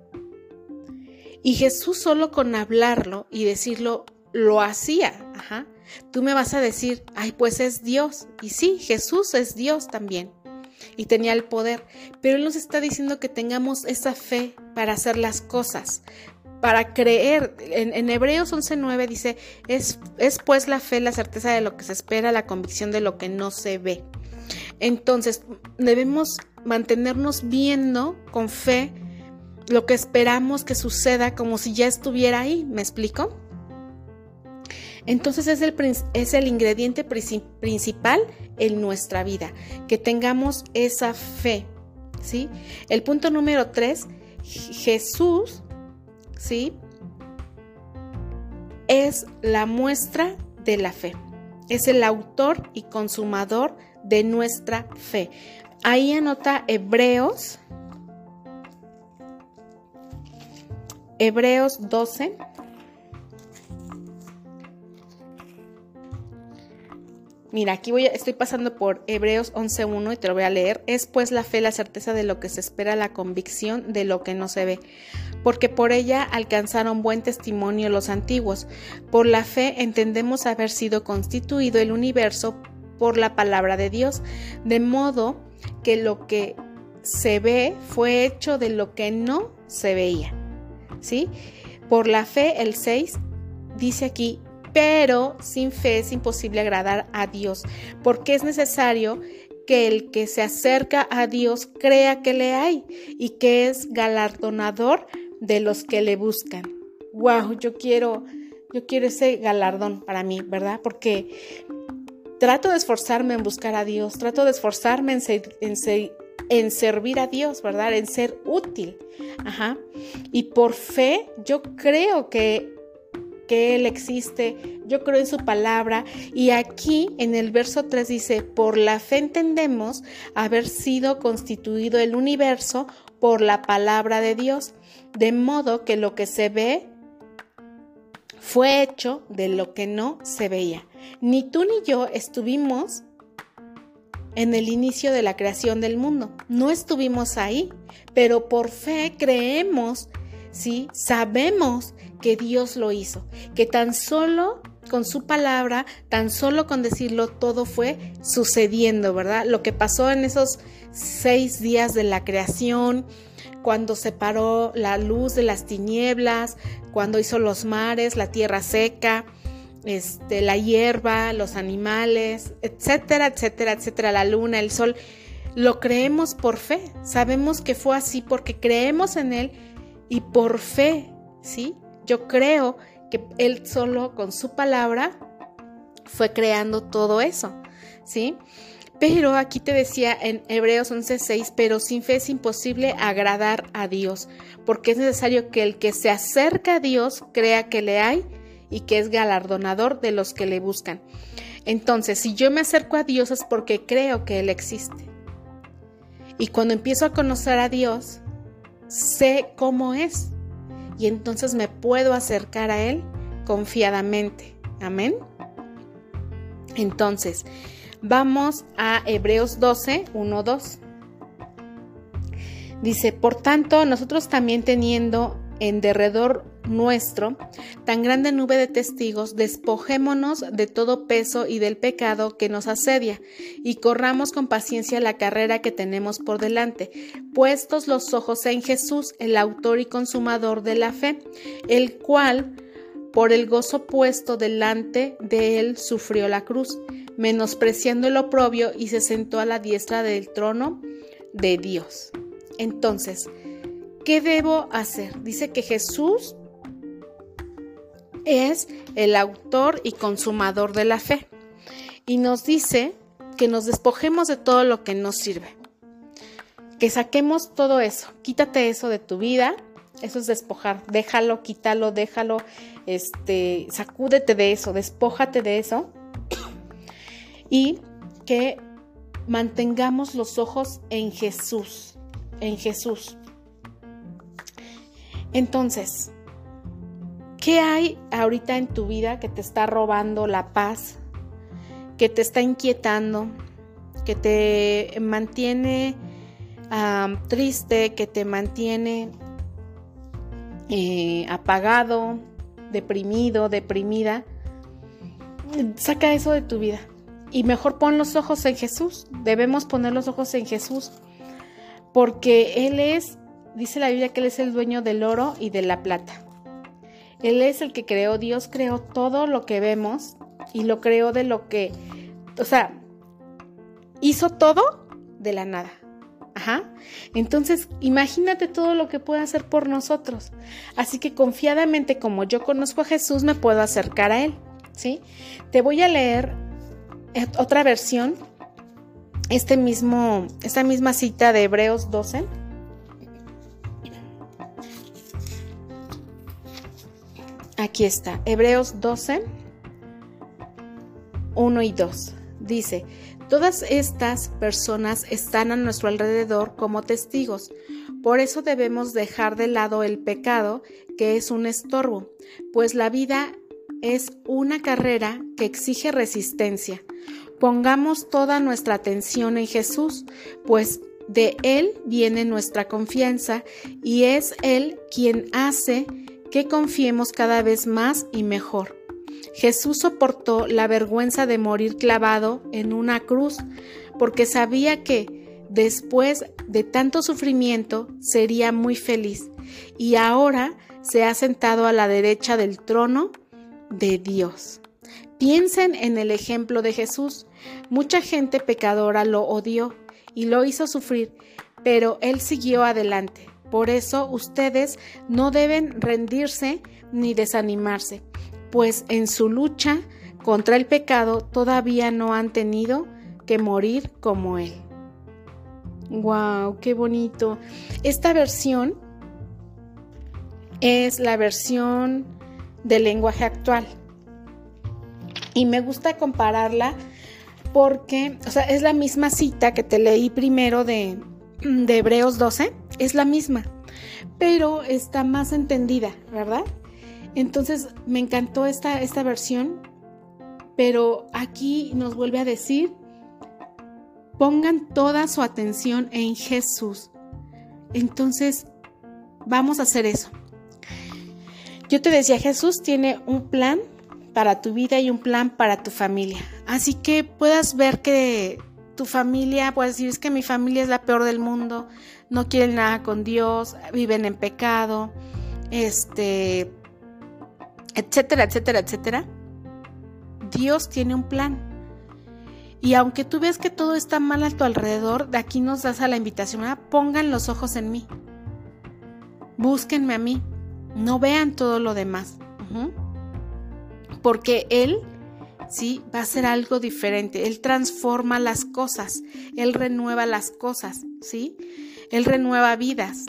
Y 1.44 1.54
Jesús 1.54 2.00
solo 2.00 2.32
con 2.32 2.56
hablarlo 2.56 3.28
y 3.30 3.46
decirlo 3.46 4.06
lo 4.34 4.62
hacía. 4.62 5.14
Ajá. 5.36 5.68
Tú 6.12 6.24
me 6.24 6.34
vas 6.34 6.54
a 6.54 6.62
decir, 6.62 7.04
ay, 7.16 7.32
pues 7.32 7.60
es 7.60 7.84
Dios. 7.84 8.28
Y 8.42 8.50
sí, 8.50 8.80
Jesús 8.80 9.34
es 9.34 9.56
Dios 9.56 9.88
también 9.88 10.32
y 10.98 11.06
tenía 11.06 11.34
el 11.34 11.44
poder, 11.44 11.86
pero 12.22 12.38
Él 12.38 12.44
nos 12.44 12.56
está 12.56 12.82
diciendo 12.82 13.20
que 13.20 13.30
tengamos 13.30 13.86
esa 13.86 14.14
fe 14.14 14.56
para 14.74 14.94
hacer 14.94 15.18
las 15.18 15.42
cosas, 15.42 16.02
para 16.62 16.94
creer. 16.94 17.56
En, 17.60 18.10
Hebreos 18.10 18.52
11.9 18.54 19.08
dice, 19.08 19.38
es 19.68 20.00
pues 20.44 20.68
la 20.68 20.80
fe, 20.80 21.00
la 21.00 21.12
certeza 21.12 21.52
de 21.52 21.62
lo 21.62 21.78
que 21.78 21.84
se 21.84 21.94
espera, 21.94 22.32
la 22.32 22.46
convicción 22.46 22.92
de 22.92 23.02
lo 23.02 23.18
que 23.18 23.30
no 23.30 23.52
se 23.52 23.78
ve. 23.78 24.04
Entonces, 24.80 25.44
debemos 25.78 26.38
mantenernos 26.64 27.48
viendo 27.48 28.16
con 28.32 28.50
fe 28.50 28.94
lo 29.68 29.86
que 29.86 29.94
esperamos 29.94 30.64
que 30.64 30.76
suceda 30.76 31.36
como 31.36 31.58
si 31.58 31.74
ya 31.74 31.88
estuviera 31.88 32.42
ahí, 32.42 32.66
¿me 32.66 32.82
explico? 32.82 33.38
Entonces 35.08 35.48
es 35.48 35.62
el, 35.62 35.76
es 36.14 36.34
el 36.34 36.48
ingrediente 36.48 37.04
principal 37.04 38.22
en 38.58 38.82
nuestra 38.82 39.24
vida, 39.24 39.54
que 39.88 39.98
tengamos 39.98 40.64
esa 40.74 41.14
fe, 41.14 41.66
¿sí? 42.22 42.50
El 42.90 43.04
punto 43.04 43.30
número 43.30 43.70
tres, 43.70 44.08
Jesús, 44.44 45.64
¿sí? 46.38 46.74
Es 48.88 49.26
la 49.42 49.66
muestra 49.66 50.36
de 50.64 50.78
la 50.78 50.92
fe. 50.92 51.14
Es 51.70 51.88
el 51.88 52.04
autor 52.04 52.70
y 52.74 52.84
consumador 52.84 53.76
de 54.06 54.24
nuestra 54.24 54.88
fe. 54.96 55.30
Ahí 55.84 56.14
anota 56.14 56.64
Hebreos. 56.68 57.60
Hebreos 61.18 61.90
12, 61.90 62.38
Mira, 67.56 67.72
aquí 67.72 67.94
voy 67.94 68.06
estoy 68.06 68.34
pasando 68.34 68.76
por 68.76 69.02
Hebreos 69.08 69.54
11.1 69.54 70.12
y 70.12 70.18
te 70.18 70.28
lo 70.28 70.34
voy 70.34 70.44
a 70.44 70.50
leer. 70.50 70.84
Es 70.88 71.08
pues 71.08 71.32
la 71.32 71.42
fe 71.42 71.62
la 71.62 71.72
certeza 71.72 72.12
de 72.12 72.24
lo 72.24 72.42
que 72.42 72.50
se 72.50 72.60
espera, 72.60 72.98
la 72.98 73.14
convicción 73.14 73.94
de 73.94 74.04
lo 74.04 74.24
que 74.24 74.34
no 74.34 74.50
se 74.50 74.66
ve. 74.66 74.80
Porque 75.42 75.70
por 75.70 75.94
ella 75.94 76.22
alcanzaron 76.22 77.02
buen 77.02 77.22
testimonio 77.22 77.88
los 77.88 78.10
antiguos. 78.10 78.68
Por 79.10 79.26
la 79.26 79.46
fe 79.46 79.84
entendemos 79.84 80.48
haber 80.48 80.70
sido 80.70 81.06
constituido 81.06 81.80
el 81.80 81.94
universo 81.94 82.62
por 82.98 83.18
la 83.18 83.36
palabra 83.36 83.78
de 83.78 83.90
Dios, 83.90 84.22
de 84.64 84.80
modo 84.80 85.38
que 85.84 85.98
lo 85.98 86.28
que 86.28 86.56
se 87.02 87.40
ve 87.40 87.76
fue 87.88 88.26
hecho 88.26 88.58
de 88.58 88.70
lo 88.70 88.96
que 88.96 89.12
no 89.12 89.52
se 89.68 89.94
veía. 89.94 90.34
¿Sí? 91.02 91.30
Por 91.90 92.08
la 92.08 92.26
fe, 92.26 92.62
el 92.62 92.74
6 92.74 93.20
dice 93.78 94.06
aquí, 94.06 94.40
pero 94.74 95.38
sin 95.40 95.72
fe 95.72 96.00
es 96.00 96.12
imposible 96.12 96.62
agradar 96.62 97.08
a 97.14 97.28
Dios, 97.28 97.64
porque 98.04 98.34
es 98.34 98.44
necesario 98.44 99.22
que 99.68 99.88
el 99.88 100.12
que 100.12 100.28
se 100.28 100.42
acerca 100.42 101.08
a 101.10 101.28
Dios 101.28 101.68
crea 101.80 102.22
que 102.22 102.34
le 102.34 102.54
hay 102.54 102.84
y 103.18 103.30
que 103.38 103.68
es 103.68 103.92
galardonador 103.92 105.08
de 105.40 105.60
los 105.60 105.84
que 105.84 106.02
le 106.02 106.16
buscan. 106.16 106.64
Wow, 107.14 107.54
yo 107.54 107.76
quiero 107.76 108.24
yo 108.74 108.86
quiero 108.86 109.08
ese 109.08 109.38
galardón 109.38 110.02
para 110.02 110.24
mí, 110.24 110.42
¿verdad? 110.46 110.82
Porque 110.84 111.66
trato 112.40 112.70
de 112.70 112.78
esforzarme 112.78 113.34
en 113.34 113.44
buscar 113.44 113.76
a 113.76 113.86
Dios, 113.86 114.18
trato 114.18 114.46
de 114.46 114.52
esforzarme 114.52 115.14
en, 115.14 116.72
servir 116.72 117.20
a 117.20 117.28
Dios, 117.28 117.62
¿verdad? 117.62 117.94
En 117.94 118.08
ser 118.08 118.40
útil. 118.46 118.98
Ajá. 119.46 119.78
Y 120.32 120.44
por 120.44 120.74
fe, 120.74 121.30
yo 121.46 121.62
creo 121.62 122.30
que 122.30 122.76
que 123.48 123.76
Él 123.76 123.86
existe, 123.86 124.82
yo 124.88 125.04
creo 125.04 125.20
en 125.20 125.28
su 125.28 125.38
palabra. 125.38 126.06
Y 126.34 126.50
aquí 126.50 127.10
en 127.18 127.36
el 127.36 127.52
verso 127.52 127.86
3 127.86 128.08
dice, 128.08 128.42
por 128.42 128.78
la 128.78 129.00
fe 129.00 129.18
entendemos 129.18 130.04
haber 130.34 130.68
sido 130.68 131.20
constituido 131.20 132.00
el 132.00 132.16
universo 132.16 132.88
por 133.20 133.42
la 133.42 133.62
palabra 133.62 134.22
de 134.22 134.36
Dios, 134.36 134.74
de 135.18 135.32
modo 135.32 135.86
que 135.86 135.96
lo 135.96 136.16
que 136.16 136.26
se 136.26 136.50
ve 136.50 136.88
fue 138.46 138.84
hecho 138.84 139.24
de 139.30 139.48
lo 139.48 139.74
que 139.74 139.88
no 139.88 140.20
se 140.24 140.50
veía. 140.50 140.86
Ni 141.20 141.44
tú 141.44 141.64
ni 141.64 141.84
yo 141.86 142.08
estuvimos 142.08 143.04
en 144.36 144.54
el 144.54 144.70
inicio 144.70 145.12
de 145.12 145.22
la 145.22 145.36
creación 145.36 145.82
del 145.82 145.98
mundo, 145.98 146.32
no 146.50 146.70
estuvimos 146.70 147.38
ahí, 147.38 147.70
pero 148.14 148.50
por 148.50 148.70
fe 148.70 149.16
creemos 149.18 150.10
¿sí? 150.56 150.88
Sabemos 150.94 151.94
que 152.22 152.38
Dios 152.38 152.78
lo 152.78 152.92
hizo, 152.92 153.26
que 153.54 153.66
tan 153.66 153.94
solo 153.94 154.62
con 154.90 155.04
su 155.04 155.26
palabra, 155.26 155.86
tan 156.10 156.30
solo 156.30 156.66
con 156.66 156.82
decirlo, 156.82 157.28
todo 157.28 157.66
fue 157.66 158.14
sucediendo, 158.22 159.14
¿verdad? 159.14 159.46
Lo 159.46 159.62
que 159.62 159.74
pasó 159.74 160.10
en 160.12 160.24
esos 160.24 160.60
seis 160.92 161.60
días 161.60 161.94
de 161.94 162.04
la 162.04 162.24
creación, 162.24 163.06
cuando 163.66 163.96
separó 163.96 164.72
la 164.76 165.00
luz 165.00 165.34
de 165.34 165.42
las 165.42 165.66
tinieblas, 165.66 166.56
cuando 166.94 167.18
hizo 167.18 167.40
los 167.40 167.66
mares, 167.66 168.16
la 168.16 168.32
tierra 168.32 168.62
seca, 168.62 169.26
este, 169.86 170.42
la 170.42 170.56
hierba, 170.56 171.34
los 171.34 171.56
animales, 171.56 172.54
etcétera, 172.62 173.26
etcétera, 173.26 173.72
etcétera, 173.72 174.12
la 174.12 174.24
luna, 174.24 174.60
el 174.60 174.70
sol, 174.70 174.96
lo 175.56 175.80
creemos 175.80 176.36
por 176.36 176.58
fe. 176.58 176.80
Sabemos 177.04 177.62
que 177.62 177.74
fue 177.74 177.98
así 177.98 178.22
porque 178.22 178.60
creemos 178.60 179.16
en 179.16 179.34
Él 179.34 179.52
y 180.10 180.22
por 180.22 180.60
fe, 180.60 181.12
¿sí? 181.42 181.74
Yo 182.06 182.28
creo 182.28 182.78
que 183.10 183.26
Él 183.40 183.66
solo 183.66 184.14
con 184.14 184.32
su 184.32 184.54
palabra 184.54 185.18
fue 186.06 186.34
creando 186.34 186.84
todo 186.84 187.20
eso, 187.20 187.52
¿sí? 188.04 188.38
Pero 189.00 189.36
aquí 189.36 189.60
te 189.60 189.74
decía 189.74 190.18
en 190.20 190.44
Hebreos 190.48 190.92
11:6, 190.92 191.52
pero 191.56 191.80
sin 191.80 192.02
fe 192.02 192.16
es 192.16 192.30
imposible 192.30 192.96
agradar 192.98 193.70
a 193.74 193.88
Dios, 193.88 194.30
porque 194.66 194.92
es 194.92 194.98
necesario 194.98 195.50
que 195.50 195.64
el 195.64 195.78
que 195.78 195.92
se 195.92 196.10
acerca 196.10 196.76
a 196.76 196.80
Dios 196.80 197.24
crea 197.34 197.68
que 197.68 197.82
le 197.82 198.00
hay 198.00 198.26
y 198.70 198.82
que 198.82 199.00
es 199.00 199.10
galardonador 199.10 200.00
de 200.00 200.12
los 200.12 200.34
que 200.34 200.46
le 200.46 200.60
buscan. 200.60 201.02
Entonces, 201.66 202.20
si 202.20 202.36
yo 202.36 202.52
me 202.52 202.62
acerco 202.62 202.96
a 202.96 203.04
Dios 203.04 203.32
es 203.32 203.44
porque 203.44 203.86
creo 203.86 204.24
que 204.24 204.40
Él 204.40 204.50
existe. 204.50 205.06
Y 206.38 206.48
cuando 206.48 206.74
empiezo 206.74 207.06
a 207.06 207.14
conocer 207.14 207.60
a 207.60 207.70
Dios, 207.70 208.22
sé 208.88 209.48
cómo 209.56 209.94
es. 209.94 210.30
Y 210.98 211.08
entonces 211.08 211.56
me 211.56 211.68
puedo 211.68 212.14
acercar 212.14 212.72
a 212.72 212.82
Él 212.82 213.04
confiadamente. 213.46 214.56
Amén. 214.80 215.16
Entonces, 216.76 217.46
vamos 218.02 218.66
a 218.78 219.02
Hebreos 219.06 219.60
12, 219.60 220.06
1, 220.14 220.44
2. 220.44 220.80
Dice, 222.82 223.14
por 223.14 223.36
tanto, 223.36 223.86
nosotros 223.86 224.30
también 224.30 224.64
teniendo 224.64 225.40
en 225.60 225.82
derredor 225.82 226.44
nuestro 226.68 227.38
tan 227.86 228.04
grande 228.04 228.32
nube 228.32 228.58
de 228.58 228.68
testigos, 228.68 229.36
despojémonos 229.36 230.44
de 230.52 230.68
todo 230.68 231.08
peso 231.08 231.46
y 231.48 231.60
del 231.60 231.78
pecado 231.78 232.38
que 232.38 232.50
nos 232.50 232.68
asedia, 232.68 233.22
y 233.64 233.76
corramos 233.76 234.32
con 234.32 234.48
paciencia 234.48 235.00
la 235.00 235.18
carrera 235.18 235.60
que 235.60 235.72
tenemos 235.72 236.20
por 236.20 236.40
delante, 236.40 236.92
puestos 237.34 237.88
los 237.88 238.14
ojos 238.14 238.46
en 238.46 238.62
Jesús, 238.62 239.14
el 239.20 239.38
autor 239.38 239.80
y 239.80 239.86
consumador 239.86 240.64
de 240.64 240.76
la 240.76 240.92
fe, 240.92 241.20
el 241.68 241.98
cual, 241.98 242.56
por 243.16 243.32
el 243.32 243.48
gozo 243.48 243.86
puesto 243.86 244.36
delante 244.36 245.16
de 245.22 245.58
él, 245.60 245.78
sufrió 245.78 246.28
la 246.28 246.44
cruz, 246.44 246.78
menospreciando 247.16 248.10
el 248.10 248.18
oprobio 248.18 248.74
y 248.78 248.90
se 248.90 249.00
sentó 249.00 249.40
a 249.40 249.46
la 249.46 249.60
diestra 249.60 250.04
del 250.04 250.30
trono 250.30 250.82
de 251.32 251.58
Dios. 251.58 252.12
Entonces, 252.58 253.30
¿qué 254.04 254.20
debo 254.20 254.68
hacer? 254.74 255.24
Dice 255.24 255.52
que 255.52 255.62
Jesús 255.62 256.36
es 258.26 258.68
el 258.96 259.16
autor 259.16 259.80
y 259.86 259.94
consumador 259.94 260.74
de 260.74 260.84
la 260.84 261.00
fe 261.00 261.26
y 262.06 262.18
nos 262.18 262.44
dice 262.44 262.96
que 263.38 263.48
nos 263.48 263.66
despojemos 263.66 264.28
de 264.28 264.36
todo 264.36 264.66
lo 264.66 264.84
que 264.84 264.94
nos 264.94 265.16
sirve. 265.16 265.56
Que 266.80 266.90
saquemos 266.90 267.56
todo 267.56 267.80
eso, 267.80 268.10
quítate 268.24 268.68
eso 268.68 268.90
de 268.90 269.00
tu 269.00 269.18
vida, 269.18 269.56
eso 270.02 270.20
es 270.20 270.28
despojar, 270.28 270.86
déjalo, 270.88 271.42
quítalo, 271.44 271.94
déjalo, 271.94 272.40
este, 272.86 273.68
sacúdete 273.70 274.36
de 274.36 274.52
eso, 274.52 274.74
despójate 274.74 275.42
de 275.42 275.60
eso 275.60 275.90
y 277.50 277.80
que 278.26 278.58
mantengamos 279.28 280.16
los 280.16 280.38
ojos 280.38 280.82
en 280.90 281.12
Jesús, 281.12 281.98
en 282.40 282.58
Jesús. 282.58 283.18
Entonces, 285.34 286.12
¿qué 287.38 287.60
hay 287.60 287.98
ahorita 288.12 288.58
en 288.58 288.68
tu 288.68 288.88
vida 288.88 289.20
que 289.20 289.30
te 289.30 289.42
está 289.42 289.66
robando 289.66 290.28
la 290.28 290.54
paz, 290.54 290.98
que 291.98 292.10
te 292.10 292.22
está 292.22 292.42
inquietando, 292.42 293.28
que 294.06 294.16
te 294.16 295.00
mantiene 295.02 295.96
triste, 297.28 297.94
que 297.94 298.08
te 298.08 298.26
mantiene 298.26 299.12
eh, 300.70 301.26
apagado, 301.30 302.20
deprimido, 302.76 303.50
deprimida? 303.50 304.24
Saca 305.78 306.14
eso 306.14 306.32
de 306.32 306.42
tu 306.42 306.60
vida 306.60 306.80
y 307.32 307.44
mejor 307.44 307.80
pon 307.80 307.98
los 307.98 308.16
ojos 308.16 308.46
en 308.46 308.56
Jesús. 308.56 309.08
Debemos 309.24 309.66
poner 309.66 309.94
los 309.94 310.08
ojos 310.08 310.34
en 310.34 310.46
Jesús 310.46 310.92
porque 311.94 312.68
Él 312.68 312.80
es, 312.80 313.18
dice 313.56 313.80
la 313.80 313.90
Biblia 313.90 314.10
que 314.10 314.20
Él 314.20 314.28
es 314.28 314.40
el 314.40 314.54
dueño 314.54 314.82
del 314.82 315.04
oro 315.04 315.34
y 315.40 315.50
de 315.50 315.62
la 315.62 315.82
plata. 315.82 316.26
Él 317.24 317.42
es 317.42 317.62
el 317.62 317.74
que 317.74 317.86
creó, 317.86 318.18
Dios 318.18 318.50
creó 318.52 318.80
todo 318.80 319.26
lo 319.26 319.46
que 319.46 319.60
vemos 319.60 320.18
y 320.54 320.64
lo 320.64 320.82
creó 320.82 321.12
de 321.12 321.24
lo 321.24 321.48
que, 321.48 321.72
o 322.40 322.46
sea, 322.46 322.72
hizo 324.02 324.30
todo 324.30 324.88
de 325.20 325.34
la 325.34 325.46
nada. 325.46 325.72
Ajá. 326.36 326.64
Entonces, 327.14 327.70
imagínate 327.80 328.48
todo 328.48 328.76
lo 328.76 328.90
que 328.90 329.00
puede 329.00 329.22
hacer 329.22 329.46
por 329.46 329.70
nosotros. 329.70 330.32
Así 330.76 331.00
que 331.00 331.14
confiadamente, 331.14 331.98
como 331.98 332.26
yo 332.26 332.44
conozco 332.44 332.82
a 332.82 332.86
Jesús, 332.86 333.24
me 333.24 333.36
puedo 333.36 333.62
acercar 333.62 334.12
a 334.12 334.24
Él. 334.24 334.36
¿Sí? 334.74 335.02
Te 335.52 335.62
voy 335.62 335.82
a 335.82 335.88
leer 335.88 336.34
otra 337.38 337.64
versión, 337.64 338.16
este 339.30 339.56
mismo, 339.56 340.28
esta 340.44 340.64
misma 340.64 340.94
cita 340.94 341.32
de 341.32 341.44
Hebreos 341.44 341.90
12. 341.90 342.26
Aquí 347.58 347.86
está, 347.86 348.22
Hebreos 348.26 348.82
12, 348.82 349.24
1 351.36 351.62
y 351.62 351.72
2. 351.72 352.14
Dice, 352.42 352.86
todas 353.30 353.64
estas 353.64 354.30
personas 354.40 355.06
están 355.10 355.52
a 355.52 355.56
nuestro 355.56 355.90
alrededor 355.90 356.56
como 356.56 356.82
testigos. 356.82 357.52
Por 358.04 358.20
eso 358.20 358.42
debemos 358.42 358.94
dejar 358.94 359.36
de 359.36 359.48
lado 359.48 359.84
el 359.84 360.00
pecado, 360.00 360.64
que 360.98 361.18
es 361.18 361.32
un 361.32 361.46
estorbo, 361.46 362.10
pues 362.54 362.74
la 362.74 362.90
vida 362.90 363.36
es 363.82 364.14
una 364.26 364.62
carrera 364.62 365.22
que 365.38 365.46
exige 365.46 365.92
resistencia. 365.92 366.84
Pongamos 367.40 368.10
toda 368.10 368.40
nuestra 368.40 368.76
atención 368.76 369.38
en 369.38 369.48
Jesús, 369.48 370.06
pues 370.46 370.80
de 371.08 371.38
Él 371.44 371.74
viene 371.86 372.26
nuestra 372.26 372.68
confianza 372.68 373.44
y 373.84 374.04
es 374.04 374.34
Él 374.42 374.80
quien 374.94 375.30
hace 375.34 375.86
que 376.32 376.48
confiemos 376.48 377.12
cada 377.12 377.42
vez 377.44 377.68
más 377.68 378.08
y 378.12 378.24
mejor. 378.24 378.75
Jesús 379.36 379.80
soportó 379.80 380.48
la 380.48 380.68
vergüenza 380.68 381.26
de 381.26 381.38
morir 381.38 381.76
clavado 381.76 382.42
en 382.54 382.72
una 382.72 383.02
cruz 383.02 383.38
porque 384.00 384.26
sabía 384.26 384.84
que 384.84 385.44
después 385.50 386.26
de 386.48 386.64
tanto 386.64 387.02
sufrimiento 387.02 387.90
sería 388.00 388.54
muy 388.54 388.78
feliz 388.78 389.30
y 389.78 389.96
ahora 389.96 390.58
se 390.82 391.04
ha 391.04 391.14
sentado 391.14 391.68
a 391.68 391.74
la 391.74 391.90
derecha 391.90 392.38
del 392.38 392.60
trono 392.60 393.12
de 393.70 393.98
Dios. 393.98 394.62
Piensen 395.18 395.76
en 395.76 395.98
el 395.98 396.12
ejemplo 396.12 396.62
de 396.62 396.72
Jesús. 396.72 397.26
Mucha 397.70 398.02
gente 398.02 398.40
pecadora 398.40 399.04
lo 399.04 399.24
odió 399.24 399.76
y 400.14 400.26
lo 400.26 400.46
hizo 400.46 400.66
sufrir, 400.66 401.12
pero 401.64 401.98
él 402.02 402.22
siguió 402.22 402.64
adelante. 402.64 403.28
Por 403.52 403.70
eso 403.70 404.08
ustedes 404.10 404.80
no 405.10 405.32
deben 405.32 405.82
rendirse 405.82 406.62
ni 406.92 407.14
desanimarse, 407.14 408.02
pues 408.52 408.86
en 408.90 409.08
su 409.08 409.30
lucha 409.30 409.80
contra 410.24 410.56
el 410.56 410.66
pecado 410.66 411.22
todavía 411.22 411.92
no 411.92 412.14
han 412.14 412.32
tenido 412.32 412.88
que 413.26 413.38
morir 413.38 413.92
como 414.00 414.38
él. 414.38 414.54
¡Wow! 415.90 416.58
¡Qué 416.60 416.74
bonito! 416.74 417.38
Esta 417.84 418.14
versión 418.14 418.76
es 420.62 421.00
la 421.00 421.18
versión 421.18 422.06
del 422.64 422.86
lenguaje 422.86 423.24
actual. 423.24 423.66
Y 425.34 425.46
me 425.46 425.62
gusta 425.62 425.98
compararla 425.98 426.74
porque, 427.54 428.18
o 428.28 428.32
sea, 428.32 428.44
es 428.44 428.62
la 428.62 428.74
misma 428.74 429.10
cita 429.10 429.54
que 429.54 429.64
te 429.64 429.80
leí 429.80 430.10
primero 430.10 430.64
de, 430.64 430.98
de 431.42 431.78
Hebreos 431.78 432.18
12, 432.18 432.54
es 432.80 432.96
la 432.96 433.06
misma, 433.06 433.46
pero 434.18 434.64
está 434.64 435.04
más 435.04 435.32
entendida, 435.32 435.92
¿verdad? 436.12 436.44
Entonces 437.16 437.70
me 437.88 438.00
encantó 438.00 438.46
esta, 438.46 438.82
esta 438.82 439.02
versión, 439.04 439.62
pero 440.56 441.08
aquí 441.14 441.72
nos 441.74 441.96
vuelve 441.96 442.20
a 442.20 442.26
decir, 442.26 442.74
pongan 444.18 444.68
toda 444.68 445.08
su 445.08 445.22
atención 445.22 445.90
en 445.92 446.16
Jesús. 446.16 446.92
Entonces, 447.74 448.48
vamos 449.26 449.60
a 449.60 449.64
hacer 449.64 449.86
eso. 449.86 450.10
Yo 451.70 451.82
te 451.82 451.90
decía, 451.90 452.20
Jesús 452.20 452.62
tiene 452.62 453.00
un 453.06 453.30
plan 453.30 453.60
para 454.14 454.42
tu 454.42 454.54
vida 454.54 454.80
y 454.80 454.90
un 454.90 455.00
plan 455.00 455.30
para 455.30 455.64
tu 455.64 455.72
familia. 455.72 456.20
Así 456.46 456.74
que 456.74 457.04
puedas 457.04 457.56
ver 457.56 457.82
que 457.82 458.38
tu 458.76 458.86
familia, 458.86 459.54
puedes 459.54 459.74
decir, 459.74 459.90
es 459.90 460.00
que 460.00 460.12
mi 460.12 460.22
familia 460.22 460.64
es 460.64 460.70
la 460.70 460.82
peor 460.82 461.04
del 461.04 461.20
mundo, 461.20 461.68
no 462.10 462.30
quieren 462.30 462.56
nada 462.56 462.84
con 462.84 463.04
Dios, 463.04 463.56
viven 463.74 464.06
en 464.06 464.16
pecado, 464.16 464.94
este, 465.50 466.52
etcétera, 467.76 468.24
etcétera, 468.24 468.60
etcétera. 468.60 469.06
Dios 470.32 470.70
tiene 470.70 470.96
un 470.96 471.04
plan. 471.04 471.38
Y 472.62 472.74
aunque 472.74 473.04
tú 473.06 473.20
ves 473.20 473.38
que 473.38 473.50
todo 473.50 473.76
está 473.76 474.00
mal 474.00 474.24
a 474.24 474.32
tu 474.32 474.44
alrededor, 474.44 475.10
de 475.10 475.18
aquí 475.20 475.40
nos 475.40 475.62
das 475.62 475.82
a 475.82 475.88
la 475.88 475.98
invitación, 475.98 476.44
a 476.46 476.56
pongan 476.70 477.12
los 477.12 477.30
ojos 477.30 477.56
en 477.56 477.72
mí. 477.72 477.86
Búsquenme 479.38 479.94
a 479.94 480.00
mí. 480.00 480.22
No 480.76 481.00
vean 481.00 481.36
todo 481.36 481.60
lo 481.60 481.74
demás. 481.74 482.18
Porque 484.02 484.48
Él, 484.50 484.80
sí, 485.50 485.84
va 485.94 486.00
a 486.00 486.04
hacer 486.04 486.26
algo 486.26 486.60
diferente. 486.60 487.28
Él 487.28 487.40
transforma 487.40 488.20
las 488.20 488.46
cosas. 488.46 489.02
Él 489.36 489.54
renueva 489.54 490.06
las 490.06 490.32
cosas, 490.32 490.82
¿sí? 491.02 491.38
Él 491.92 492.06
renueva 492.06 492.56
vidas. 492.56 493.06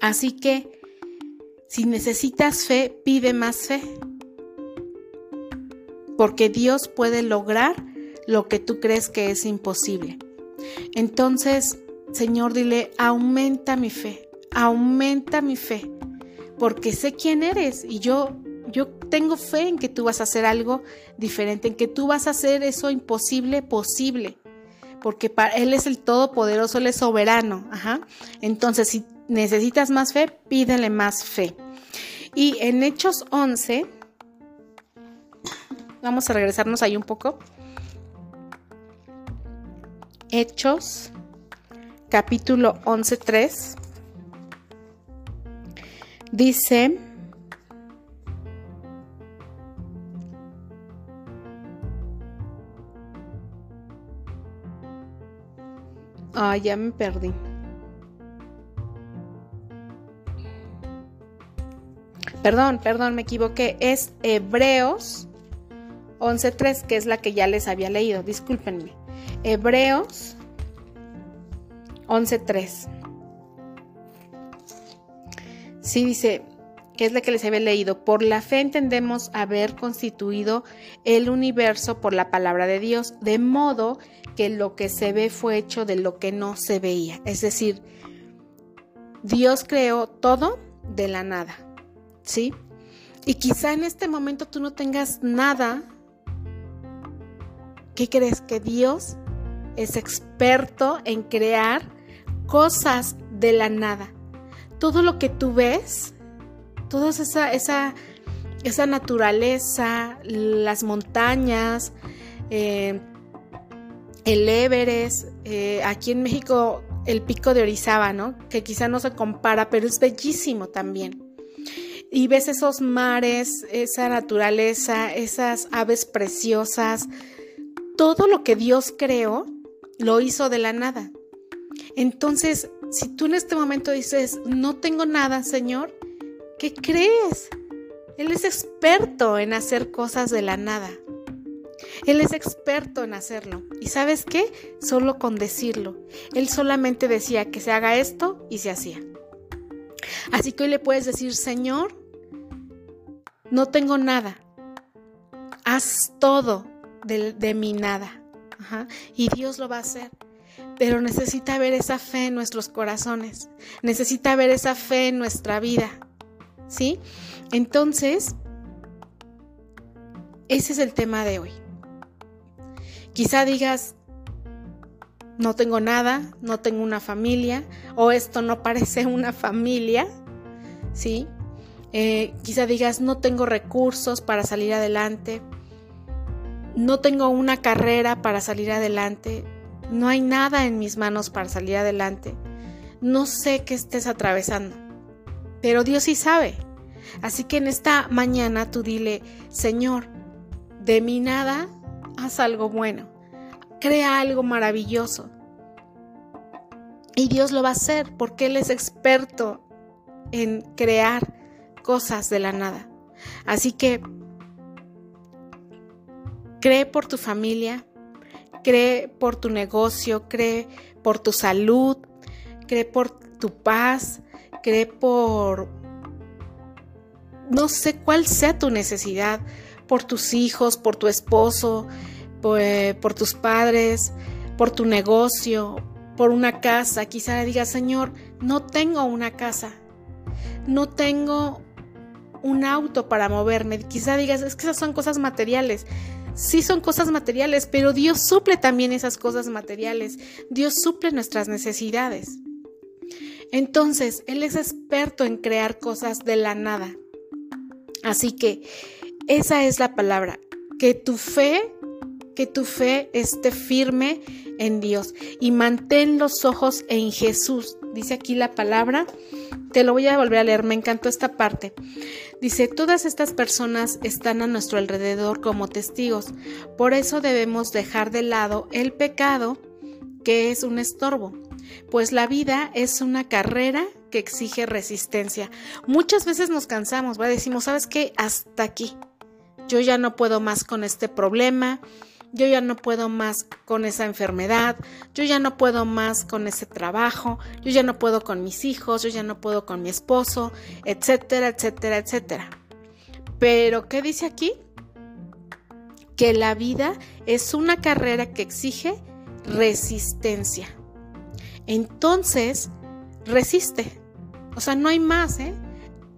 Así 0.00 0.32
que, 0.32 0.77
si 1.68 1.84
necesitas 1.84 2.66
fe, 2.66 3.00
pide 3.04 3.32
más 3.32 3.56
fe 3.56 3.80
porque 6.18 6.48
Dios 6.48 6.88
puede 6.88 7.22
lograr 7.22 7.76
lo 8.26 8.48
que 8.48 8.58
tú 8.58 8.80
crees 8.80 9.08
que 9.08 9.30
es 9.30 9.44
imposible. 9.44 10.18
Entonces, 10.94 11.78
Señor, 12.12 12.52
dile, 12.52 12.90
aumenta 12.98 13.76
mi 13.76 13.88
fe, 13.88 14.28
aumenta 14.50 15.40
mi 15.40 15.54
fe, 15.54 15.88
porque 16.58 16.92
sé 16.92 17.12
quién 17.14 17.44
eres 17.44 17.84
y 17.88 18.00
yo 18.00 18.36
yo 18.70 18.88
tengo 18.88 19.38
fe 19.38 19.68
en 19.68 19.78
que 19.78 19.88
tú 19.88 20.04
vas 20.04 20.20
a 20.20 20.24
hacer 20.24 20.44
algo 20.44 20.82
diferente, 21.16 21.68
en 21.68 21.74
que 21.74 21.88
tú 21.88 22.06
vas 22.06 22.26
a 22.26 22.30
hacer 22.30 22.62
eso 22.62 22.90
imposible 22.90 23.62
posible, 23.62 24.36
porque 25.00 25.30
para 25.30 25.54
Él 25.54 25.72
es 25.72 25.86
el 25.86 25.98
Todopoderoso, 25.98 26.76
Él 26.76 26.88
es 26.88 26.96
soberano. 26.96 27.66
Ajá. 27.70 28.00
Entonces, 28.42 28.88
si 28.88 29.04
necesitas 29.28 29.90
más 29.90 30.12
fe, 30.12 30.28
pídele 30.48 30.90
más 30.90 31.24
fe. 31.24 31.54
Y 32.34 32.56
en 32.60 32.82
Hechos 32.82 33.24
11, 33.30 33.86
Vamos 36.02 36.30
a 36.30 36.32
regresarnos 36.32 36.82
ahí 36.82 36.96
un 36.96 37.02
poco. 37.02 37.38
Hechos, 40.30 41.10
capítulo 42.08 42.74
11.3. 42.84 43.76
Dice... 46.30 46.98
Ah, 56.34 56.56
ya 56.56 56.76
me 56.76 56.92
perdí. 56.92 57.34
Perdón, 62.42 62.78
perdón, 62.82 63.14
me 63.14 63.22
equivoqué. 63.22 63.76
Es 63.80 64.12
Hebreos 64.22 65.28
11.3, 66.18 66.82
que 66.82 66.96
es 66.96 67.06
la 67.06 67.18
que 67.18 67.32
ya 67.32 67.46
les 67.46 67.68
había 67.68 67.90
leído, 67.90 68.22
discúlpenme. 68.22 68.92
Hebreos 69.42 70.36
11.3. 72.06 72.88
Sí 75.80 76.04
dice, 76.04 76.42
que 76.98 77.06
es 77.06 77.12
la 77.12 77.20
que 77.20 77.30
les 77.30 77.44
había 77.44 77.60
leído, 77.60 78.04
por 78.04 78.22
la 78.22 78.42
fe 78.42 78.60
entendemos 78.60 79.30
haber 79.32 79.76
constituido 79.76 80.64
el 81.04 81.30
universo 81.30 82.00
por 82.00 82.12
la 82.12 82.28
palabra 82.30 82.66
de 82.66 82.80
Dios, 82.80 83.14
de 83.20 83.38
modo 83.38 84.00
que 84.36 84.48
lo 84.48 84.74
que 84.74 84.88
se 84.88 85.12
ve 85.12 85.30
fue 85.30 85.56
hecho 85.56 85.84
de 85.84 85.94
lo 85.94 86.18
que 86.18 86.32
no 86.32 86.56
se 86.56 86.80
veía. 86.80 87.20
Es 87.24 87.40
decir, 87.40 87.80
Dios 89.22 89.64
creó 89.66 90.08
todo 90.08 90.58
de 90.94 91.06
la 91.06 91.22
nada, 91.22 91.56
¿sí? 92.28 92.54
Y 93.26 93.34
quizá 93.34 93.72
en 93.72 93.84
este 93.84 94.08
momento 94.08 94.46
tú 94.46 94.60
no 94.60 94.72
tengas 94.72 95.22
nada 95.22 95.82
¿Qué 97.98 98.08
crees? 98.08 98.42
Que 98.42 98.60
Dios 98.60 99.16
es 99.74 99.96
experto 99.96 101.00
en 101.04 101.24
crear 101.24 101.82
cosas 102.46 103.16
de 103.32 103.52
la 103.52 103.68
nada. 103.70 104.12
Todo 104.78 105.02
lo 105.02 105.18
que 105.18 105.28
tú 105.28 105.52
ves, 105.52 106.14
toda 106.88 107.10
esa, 107.10 107.52
esa, 107.52 107.96
esa 108.62 108.86
naturaleza, 108.86 110.20
las 110.22 110.84
montañas, 110.84 111.92
eh, 112.50 113.00
el 114.24 114.48
Everest, 114.48 115.30
eh, 115.44 115.82
aquí 115.82 116.12
en 116.12 116.22
México 116.22 116.84
el 117.04 117.20
pico 117.20 117.52
de 117.52 117.62
Orizaba, 117.62 118.12
¿no? 118.12 118.38
Que 118.48 118.62
quizá 118.62 118.86
no 118.86 119.00
se 119.00 119.10
compara, 119.10 119.70
pero 119.70 119.88
es 119.88 119.98
bellísimo 119.98 120.68
también. 120.68 121.27
Y 122.10 122.26
ves 122.26 122.48
esos 122.48 122.80
mares, 122.80 123.66
esa 123.70 124.08
naturaleza, 124.08 125.14
esas 125.14 125.68
aves 125.72 126.06
preciosas, 126.06 127.06
todo 127.96 128.26
lo 128.26 128.44
que 128.44 128.56
Dios 128.56 128.94
creó 128.96 129.46
lo 129.98 130.20
hizo 130.20 130.48
de 130.48 130.58
la 130.58 130.72
nada. 130.72 131.10
Entonces, 131.96 132.70
si 132.90 133.08
tú 133.08 133.26
en 133.26 133.34
este 133.34 133.56
momento 133.56 133.90
dices, 133.90 134.40
no 134.46 134.76
tengo 134.76 135.04
nada, 135.04 135.42
Señor, 135.42 135.92
¿qué 136.58 136.72
crees? 136.72 137.48
Él 138.16 138.32
es 138.32 138.44
experto 138.44 139.38
en 139.38 139.52
hacer 139.52 139.90
cosas 139.90 140.30
de 140.30 140.42
la 140.42 140.56
nada. 140.56 140.90
Él 142.06 142.20
es 142.20 142.32
experto 142.32 143.04
en 143.04 143.14
hacerlo. 143.14 143.62
¿Y 143.80 143.88
sabes 143.88 144.24
qué? 144.24 144.50
Solo 144.80 145.18
con 145.18 145.36
decirlo. 145.36 145.96
Él 146.34 146.48
solamente 146.48 147.08
decía 147.08 147.50
que 147.50 147.60
se 147.60 147.72
haga 147.72 147.96
esto 147.96 148.46
y 148.50 148.58
se 148.58 148.70
hacía. 148.70 149.00
Así 150.32 150.52
que 150.52 150.64
hoy 150.64 150.70
le 150.70 150.78
puedes 150.78 151.04
decir, 151.04 151.34
Señor, 151.34 151.96
no 153.50 153.66
tengo 153.66 153.98
nada. 153.98 154.38
Haz 155.64 156.12
todo 156.18 156.66
de, 157.04 157.54
mi 157.54 157.72
nada. 157.72 158.22
Y 159.14 159.28
Dios 159.28 159.58
lo 159.58 159.68
va 159.68 159.76
a 159.76 159.80
hacer. 159.80 160.10
Pero 160.78 161.00
necesita 161.00 161.58
ver 161.58 161.72
esa 161.72 161.98
fe 161.98 162.26
en 162.26 162.34
nuestros 162.34 162.68
corazones. 162.68 163.48
Necesita 163.82 164.36
ver 164.36 164.50
esa 164.50 164.74
fe 164.74 165.08
en 165.08 165.18
nuestra 165.18 165.60
vida. 165.60 165.88
¿Sí? 166.68 166.98
Entonces, 167.52 168.34
ese 170.48 170.72
es 170.72 170.78
el 170.78 170.92
tema 170.92 171.24
de 171.24 171.38
hoy. 171.38 171.52
Quizá 173.12 173.44
digas, 173.44 173.94
no 175.38 175.54
tengo 175.54 175.80
nada, 175.80 176.22
no 176.42 176.58
tengo 176.58 176.82
una 176.82 177.00
familia, 177.00 177.64
o 177.96 178.10
esto 178.10 178.42
no 178.42 178.62
parece 178.62 179.06
una 179.06 179.32
familia, 179.32 180.06
¿sí? 180.92 181.26
Eh, 181.92 182.34
quizá 182.42 182.66
digas, 182.66 183.00
no 183.00 183.18
tengo 183.18 183.46
recursos 183.46 184.20
para 184.20 184.42
salir 184.42 184.74
adelante, 184.74 185.40
no 186.76 187.00
tengo 187.00 187.28
una 187.28 187.56
carrera 187.56 188.20
para 188.20 188.40
salir 188.40 188.70
adelante, 188.70 189.44
no 189.90 190.08
hay 190.08 190.20
nada 190.20 190.66
en 190.66 190.78
mis 190.78 190.98
manos 190.98 191.30
para 191.30 191.48
salir 191.48 191.76
adelante, 191.76 192.34
no 193.00 193.24
sé 193.24 193.64
qué 193.64 193.74
estés 193.74 194.06
atravesando, 194.06 194.76
pero 195.62 195.82
Dios 195.82 196.04
sí 196.04 196.14
sabe. 196.14 196.54
Así 197.22 197.44
que 197.44 197.56
en 197.56 197.68
esta 197.68 198.06
mañana 198.10 198.70
tú 198.70 198.82
dile, 198.82 199.22
Señor, 199.48 200.08
de 200.84 201.00
mi 201.00 201.20
nada, 201.20 201.68
haz 202.18 202.38
algo 202.38 202.68
bueno, 202.68 203.08
crea 203.80 204.20
algo 204.20 204.42
maravilloso. 204.42 205.30
Y 207.14 207.28
Dios 207.28 207.50
lo 207.50 207.62
va 207.62 207.70
a 207.70 207.72
hacer 207.72 208.16
porque 208.16 208.46
Él 208.46 208.56
es 208.56 208.70
experto 208.70 209.60
en 210.30 210.62
crear 210.76 211.34
cosas 211.82 212.30
de 212.30 212.38
la 212.38 212.52
nada. 212.52 212.88
Así 213.44 213.72
que 213.72 214.00
Cree 216.60 216.86
por 216.86 217.06
tu 217.06 217.18
familia, 217.18 217.86
cree 218.64 219.06
por 219.06 219.36
tu 219.36 219.48
negocio, 219.48 220.28
cree 220.28 220.66
por 221.04 221.20
tu 221.20 221.32
salud, 221.32 221.98
cree 222.66 222.84
por 222.84 223.10
tu 223.10 223.50
paz, 223.62 224.22
cree 224.60 224.86
por, 224.86 225.68
no 227.48 227.68
sé 227.68 227.94
cuál 227.94 228.26
sea 228.26 228.58
tu 228.58 228.70
necesidad, 228.70 229.40
por 229.86 230.02
tus 230.02 230.34
hijos, 230.34 230.76
por 230.76 230.96
tu 230.96 231.06
esposo, 231.06 231.86
por, 232.40 232.60
por 233.00 233.14
tus 233.14 233.34
padres, 233.34 234.12
por 234.56 234.70
tu 234.70 234.84
negocio, 234.84 235.76
por 236.16 236.30
una 236.30 236.60
casa. 236.60 237.06
Quizá 237.06 237.42
digas, 237.42 237.68
Señor, 237.68 238.12
no 238.40 238.62
tengo 238.62 239.04
una 239.04 239.32
casa, 239.32 239.72
no 240.66 240.88
tengo 240.88 241.62
un 242.42 242.64
auto 242.64 243.08
para 243.08 243.28
moverme. 243.28 243.80
Quizá 243.80 244.16
digas, 244.16 244.42
es 244.42 244.56
que 244.56 244.62
esas 244.62 244.76
son 244.76 244.92
cosas 244.92 245.18
materiales 245.18 245.86
sí 246.38 246.62
son 246.62 246.80
cosas 246.80 247.10
materiales, 247.10 247.66
pero 247.66 247.92
Dios 247.92 248.20
suple 248.26 248.56
también 248.56 248.92
esas 248.92 249.18
cosas 249.18 249.48
materiales. 249.48 250.18
Dios 250.50 250.74
suple 250.80 251.10
nuestras 251.10 251.48
necesidades. 251.48 252.38
Entonces, 253.50 254.22
Él 254.26 254.42
es 254.42 254.56
experto 254.56 255.24
en 255.24 255.38
crear 255.38 255.78
cosas 255.78 256.20
de 256.20 256.36
la 256.36 256.54
nada. 256.54 256.94
Así 258.04 258.32
que 258.32 258.62
esa 259.26 259.64
es 259.64 259.80
la 259.80 259.94
palabra, 259.94 260.38
que 260.78 260.94
tu 260.94 261.16
fe, 261.16 261.74
que 262.38 262.46
tu 262.46 262.64
fe 262.64 263.10
esté 263.14 263.50
firme 263.50 264.20
en 264.60 264.78
Dios 264.78 265.12
y 265.40 265.50
mantén 265.50 266.20
los 266.20 266.44
ojos 266.44 266.84
en 266.88 267.10
Jesús. 267.10 267.76
Dice 267.94 268.14
aquí 268.14 268.36
la 268.36 268.54
palabra 268.54 269.08
Te 269.72 269.82
lo 269.82 269.92
voy 269.92 270.06
a 270.06 270.16
volver 270.16 270.38
a 270.38 270.44
leer, 270.44 270.62
me 270.62 270.76
encantó 270.76 271.08
esta 271.08 271.36
parte. 271.36 271.74
Dice, 272.40 272.68
todas 272.68 273.06
estas 273.06 273.32
personas 273.32 273.98
están 274.04 274.40
a 274.40 274.46
nuestro 274.46 274.78
alrededor 274.78 275.40
como 275.40 275.66
testigos, 275.66 276.26
por 276.76 276.94
eso 276.94 277.20
debemos 277.20 277.72
dejar 277.72 278.12
de 278.12 278.22
lado 278.22 278.68
el 278.70 278.92
pecado 278.92 279.58
que 280.22 280.52
es 280.52 280.62
un 280.62 280.78
estorbo, 280.78 281.32
pues 281.90 282.12
la 282.12 282.28
vida 282.28 282.70
es 282.72 283.00
una 283.00 283.28
carrera 283.28 283.84
que 284.12 284.20
exige 284.20 284.64
resistencia. 284.64 285.50
Muchas 285.88 286.24
veces 286.24 286.50
nos 286.50 286.68
cansamos, 286.68 287.20
¿va? 287.20 287.26
decimos, 287.26 287.64
¿sabes 287.64 287.88
qué? 287.88 288.12
Hasta 288.16 288.62
aquí. 288.62 288.96
Yo 289.66 289.80
ya 289.80 289.98
no 289.98 290.14
puedo 290.14 290.38
más 290.38 290.62
con 290.62 290.84
este 290.84 291.08
problema, 291.08 291.80
yo 292.32 292.46
ya 292.46 292.60
no 292.60 292.76
puedo 292.76 293.08
más 293.08 293.46
con 293.64 293.84
esa 293.84 294.04
enfermedad, 294.04 294.76
yo 295.14 295.24
ya 295.24 295.38
no 295.38 295.56
puedo 295.56 295.84
más 295.84 296.24
con 296.24 296.46
ese 296.46 296.66
trabajo, 296.66 297.38
yo 297.62 297.70
ya 297.70 297.82
no 297.82 297.98
puedo 297.98 298.22
con 298.22 298.44
mis 298.44 298.64
hijos, 298.64 299.02
yo 299.02 299.08
ya 299.08 299.22
no 299.22 299.40
puedo 299.40 299.66
con 299.66 299.82
mi 299.82 299.88
esposo, 299.88 300.52
etcétera, 300.84 301.48
etcétera, 301.48 301.98
etcétera. 301.98 302.50
Pero, 303.38 303.88
¿qué 303.88 304.02
dice 304.02 304.26
aquí? 304.26 304.52
Que 306.16 306.32
la 306.32 306.54
vida 306.54 306.94
es 307.26 307.54
una 307.54 307.80
carrera 307.80 308.32
que 308.32 308.42
exige 308.42 309.00
resistencia. 309.44 310.68
Entonces, 311.66 312.70
resiste. 313.24 314.00
O 314.56 314.60
sea, 314.60 314.74
no 314.74 314.88
hay 314.88 314.98
más, 314.98 315.38
¿eh? 315.38 315.54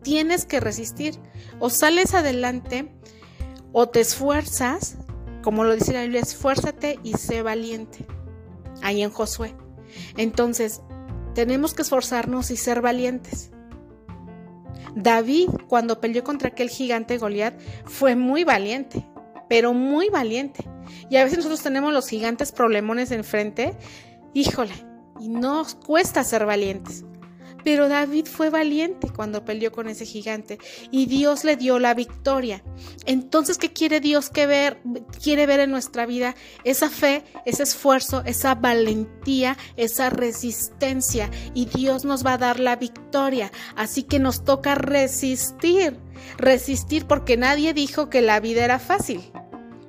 Tienes 0.02 0.46
que 0.46 0.60
resistir. 0.60 1.18
O 1.58 1.68
sales 1.68 2.14
adelante 2.14 2.90
o 3.72 3.88
te 3.88 4.00
esfuerzas 4.00 4.96
como 5.42 5.64
lo 5.64 5.74
dice 5.74 5.92
la 5.92 6.02
Biblia, 6.02 6.20
esfuérzate 6.20 6.98
y 7.02 7.14
sé 7.14 7.42
valiente. 7.42 8.06
Ahí 8.82 9.02
en 9.02 9.10
Josué. 9.10 9.54
Entonces, 10.16 10.82
tenemos 11.34 11.74
que 11.74 11.82
esforzarnos 11.82 12.50
y 12.50 12.56
ser 12.56 12.80
valientes. 12.80 13.50
David, 14.94 15.50
cuando 15.68 16.00
peleó 16.00 16.24
contra 16.24 16.48
aquel 16.48 16.68
gigante 16.68 17.18
Goliat, 17.18 17.58
fue 17.84 18.16
muy 18.16 18.44
valiente, 18.44 19.06
pero 19.48 19.72
muy 19.72 20.08
valiente. 20.08 20.64
Y 21.08 21.16
a 21.16 21.24
veces 21.24 21.38
nosotros 21.38 21.62
tenemos 21.62 21.92
los 21.92 22.08
gigantes 22.08 22.52
problemones 22.52 23.10
enfrente, 23.10 23.76
híjole, 24.34 24.74
y 25.20 25.28
nos 25.28 25.74
cuesta 25.74 26.24
ser 26.24 26.46
valientes. 26.46 27.04
Pero 27.64 27.88
David 27.88 28.26
fue 28.26 28.50
valiente 28.50 29.08
cuando 29.14 29.44
peleó 29.44 29.72
con 29.72 29.88
ese 29.88 30.06
gigante 30.06 30.58
y 30.90 31.06
Dios 31.06 31.44
le 31.44 31.56
dio 31.56 31.78
la 31.78 31.94
victoria. 31.94 32.62
Entonces, 33.06 33.58
¿qué 33.58 33.72
quiere 33.72 34.00
Dios 34.00 34.30
que 34.30 34.46
ver? 34.46 34.80
Quiere 35.22 35.46
ver 35.46 35.60
en 35.60 35.70
nuestra 35.70 36.06
vida 36.06 36.34
esa 36.64 36.90
fe, 36.90 37.24
ese 37.44 37.62
esfuerzo, 37.62 38.22
esa 38.26 38.54
valentía, 38.54 39.56
esa 39.76 40.10
resistencia 40.10 41.30
y 41.54 41.66
Dios 41.66 42.04
nos 42.04 42.24
va 42.24 42.34
a 42.34 42.38
dar 42.38 42.60
la 42.60 42.76
victoria. 42.76 43.52
Así 43.76 44.02
que 44.02 44.18
nos 44.18 44.44
toca 44.44 44.74
resistir, 44.74 45.98
resistir 46.36 47.06
porque 47.06 47.36
nadie 47.36 47.74
dijo 47.74 48.10
que 48.10 48.22
la 48.22 48.40
vida 48.40 48.64
era 48.64 48.78
fácil. 48.78 49.30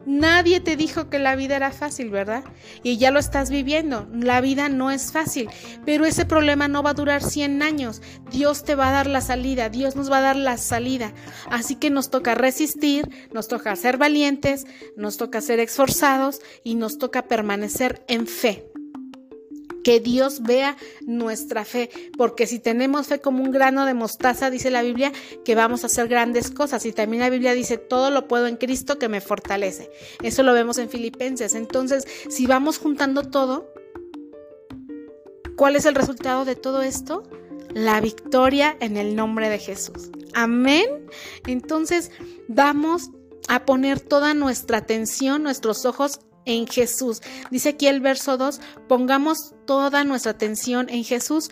Nadie 0.05 0.59
te 0.59 0.75
dijo 0.75 1.09
que 1.09 1.19
la 1.19 1.35
vida 1.35 1.55
era 1.55 1.71
fácil, 1.71 2.09
¿verdad? 2.09 2.43
Y 2.83 2.97
ya 2.97 3.11
lo 3.11 3.19
estás 3.19 3.49
viviendo. 3.49 4.07
La 4.13 4.41
vida 4.41 4.69
no 4.69 4.91
es 4.91 5.11
fácil, 5.11 5.49
pero 5.85 6.05
ese 6.05 6.25
problema 6.25 6.67
no 6.67 6.83
va 6.83 6.91
a 6.91 6.95
durar 6.95 7.23
100 7.23 7.61
años. 7.61 8.01
Dios 8.31 8.63
te 8.63 8.75
va 8.75 8.89
a 8.89 8.91
dar 8.91 9.07
la 9.07 9.21
salida, 9.21 9.69
Dios 9.69 9.95
nos 9.95 10.11
va 10.11 10.17
a 10.17 10.21
dar 10.21 10.35
la 10.35 10.57
salida. 10.57 11.13
Así 11.49 11.75
que 11.75 11.89
nos 11.89 12.09
toca 12.09 12.35
resistir, 12.35 13.09
nos 13.31 13.47
toca 13.47 13.75
ser 13.75 13.97
valientes, 13.97 14.65
nos 14.95 15.17
toca 15.17 15.41
ser 15.41 15.59
esforzados 15.59 16.41
y 16.63 16.75
nos 16.75 16.97
toca 16.97 17.27
permanecer 17.27 18.03
en 18.07 18.27
fe 18.27 18.70
que 19.83 19.99
Dios 19.99 20.41
vea 20.43 20.77
nuestra 21.05 21.65
fe, 21.65 21.89
porque 22.17 22.47
si 22.47 22.59
tenemos 22.59 23.07
fe 23.07 23.19
como 23.19 23.43
un 23.43 23.51
grano 23.51 23.85
de 23.85 23.93
mostaza, 23.93 24.49
dice 24.49 24.69
la 24.69 24.81
Biblia, 24.81 25.11
que 25.43 25.55
vamos 25.55 25.83
a 25.83 25.87
hacer 25.87 26.07
grandes 26.07 26.51
cosas. 26.51 26.85
Y 26.85 26.91
también 26.91 27.21
la 27.21 27.29
Biblia 27.29 27.53
dice, 27.53 27.77
todo 27.77 28.09
lo 28.11 28.27
puedo 28.27 28.47
en 28.47 28.57
Cristo 28.57 28.97
que 28.97 29.09
me 29.09 29.21
fortalece. 29.21 29.89
Eso 30.21 30.43
lo 30.43 30.53
vemos 30.53 30.77
en 30.77 30.89
Filipenses. 30.89 31.55
Entonces, 31.55 32.05
si 32.29 32.45
vamos 32.45 32.77
juntando 32.77 33.23
todo, 33.23 33.71
¿cuál 35.55 35.75
es 35.75 35.85
el 35.85 35.95
resultado 35.95 36.45
de 36.45 36.55
todo 36.55 36.81
esto? 36.81 37.23
La 37.73 38.01
victoria 38.01 38.75
en 38.79 38.97
el 38.97 39.15
nombre 39.15 39.49
de 39.49 39.59
Jesús. 39.59 40.09
Amén. 40.33 41.07
Entonces, 41.47 42.11
vamos 42.47 43.11
a 43.47 43.65
poner 43.65 43.99
toda 43.99 44.33
nuestra 44.33 44.77
atención, 44.77 45.43
nuestros 45.43 45.85
ojos 45.85 46.19
en 46.45 46.67
Jesús. 46.67 47.21
Dice 47.49 47.69
aquí 47.69 47.87
el 47.87 48.01
verso 48.01 48.37
2, 48.37 48.59
pongamos 48.87 49.53
toda 49.65 50.03
nuestra 50.03 50.31
atención 50.31 50.89
en 50.89 51.03
Jesús, 51.03 51.49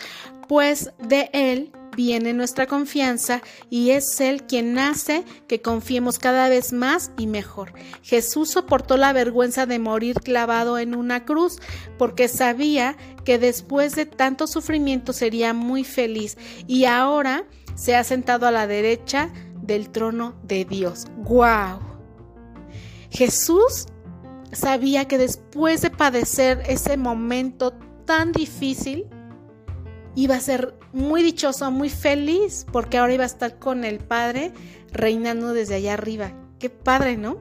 pues 0.48 0.92
de 1.00 1.30
Él 1.34 1.72
viene 1.96 2.34
nuestra 2.34 2.66
confianza 2.66 3.42
y 3.70 3.92
es 3.92 4.22
Él 4.22 4.44
quien 4.44 4.80
hace 4.80 5.26
que 5.48 5.62
confiemos 5.62 6.18
cada 6.18 6.48
vez 6.50 6.72
más 6.72 7.12
y 7.18 7.28
mejor. 7.28 7.74
Jesús 8.02 8.52
soportó 8.52 8.96
la 8.96 9.12
vergüenza 9.14 9.66
de 9.66 9.80
morir 9.80 10.16
clavado 10.16 10.78
en 10.78 10.96
una 10.96 11.26
cruz 11.26 11.58
porque 11.98 12.28
sabía 12.28 12.96
que 13.26 13.38
después 13.38 13.96
de 13.96 14.06
tanto 14.06 14.48
sufrimiento 14.48 15.14
sería 15.14 15.54
muy 15.54 15.84
feliz 15.84 16.38
y 16.68 16.86
ahora 16.86 17.46
se 17.76 17.96
ha 17.96 18.04
sentado 18.04 18.48
a 18.48 18.52
la 18.52 18.66
derecha 18.66 19.30
del 19.62 19.90
trono 19.90 20.40
de 20.44 20.66
Dios. 20.66 21.06
¡Guau! 21.18 21.80
Jesús 23.12 23.88
sabía 24.52 25.08
que 25.08 25.18
después 25.18 25.82
de 25.82 25.90
padecer 25.90 26.64
ese 26.68 26.98
momento 26.98 27.74
tan 28.06 28.32
difícil, 28.32 29.08
iba 30.16 30.36
a 30.36 30.40
ser 30.40 30.76
muy 30.92 31.24
dichoso, 31.24 31.70
muy 31.72 31.90
feliz, 31.90 32.66
porque 32.72 32.98
ahora 32.98 33.14
iba 33.14 33.24
a 33.24 33.28
estar 33.28 33.60
con 33.60 33.86
el 33.86 34.00
Padre 34.00 34.52
reinando 34.92 35.54
desde 35.54 35.76
allá 35.76 35.94
arriba. 35.94 36.32
Qué 36.58 36.70
padre, 36.70 37.16
¿no? 37.16 37.38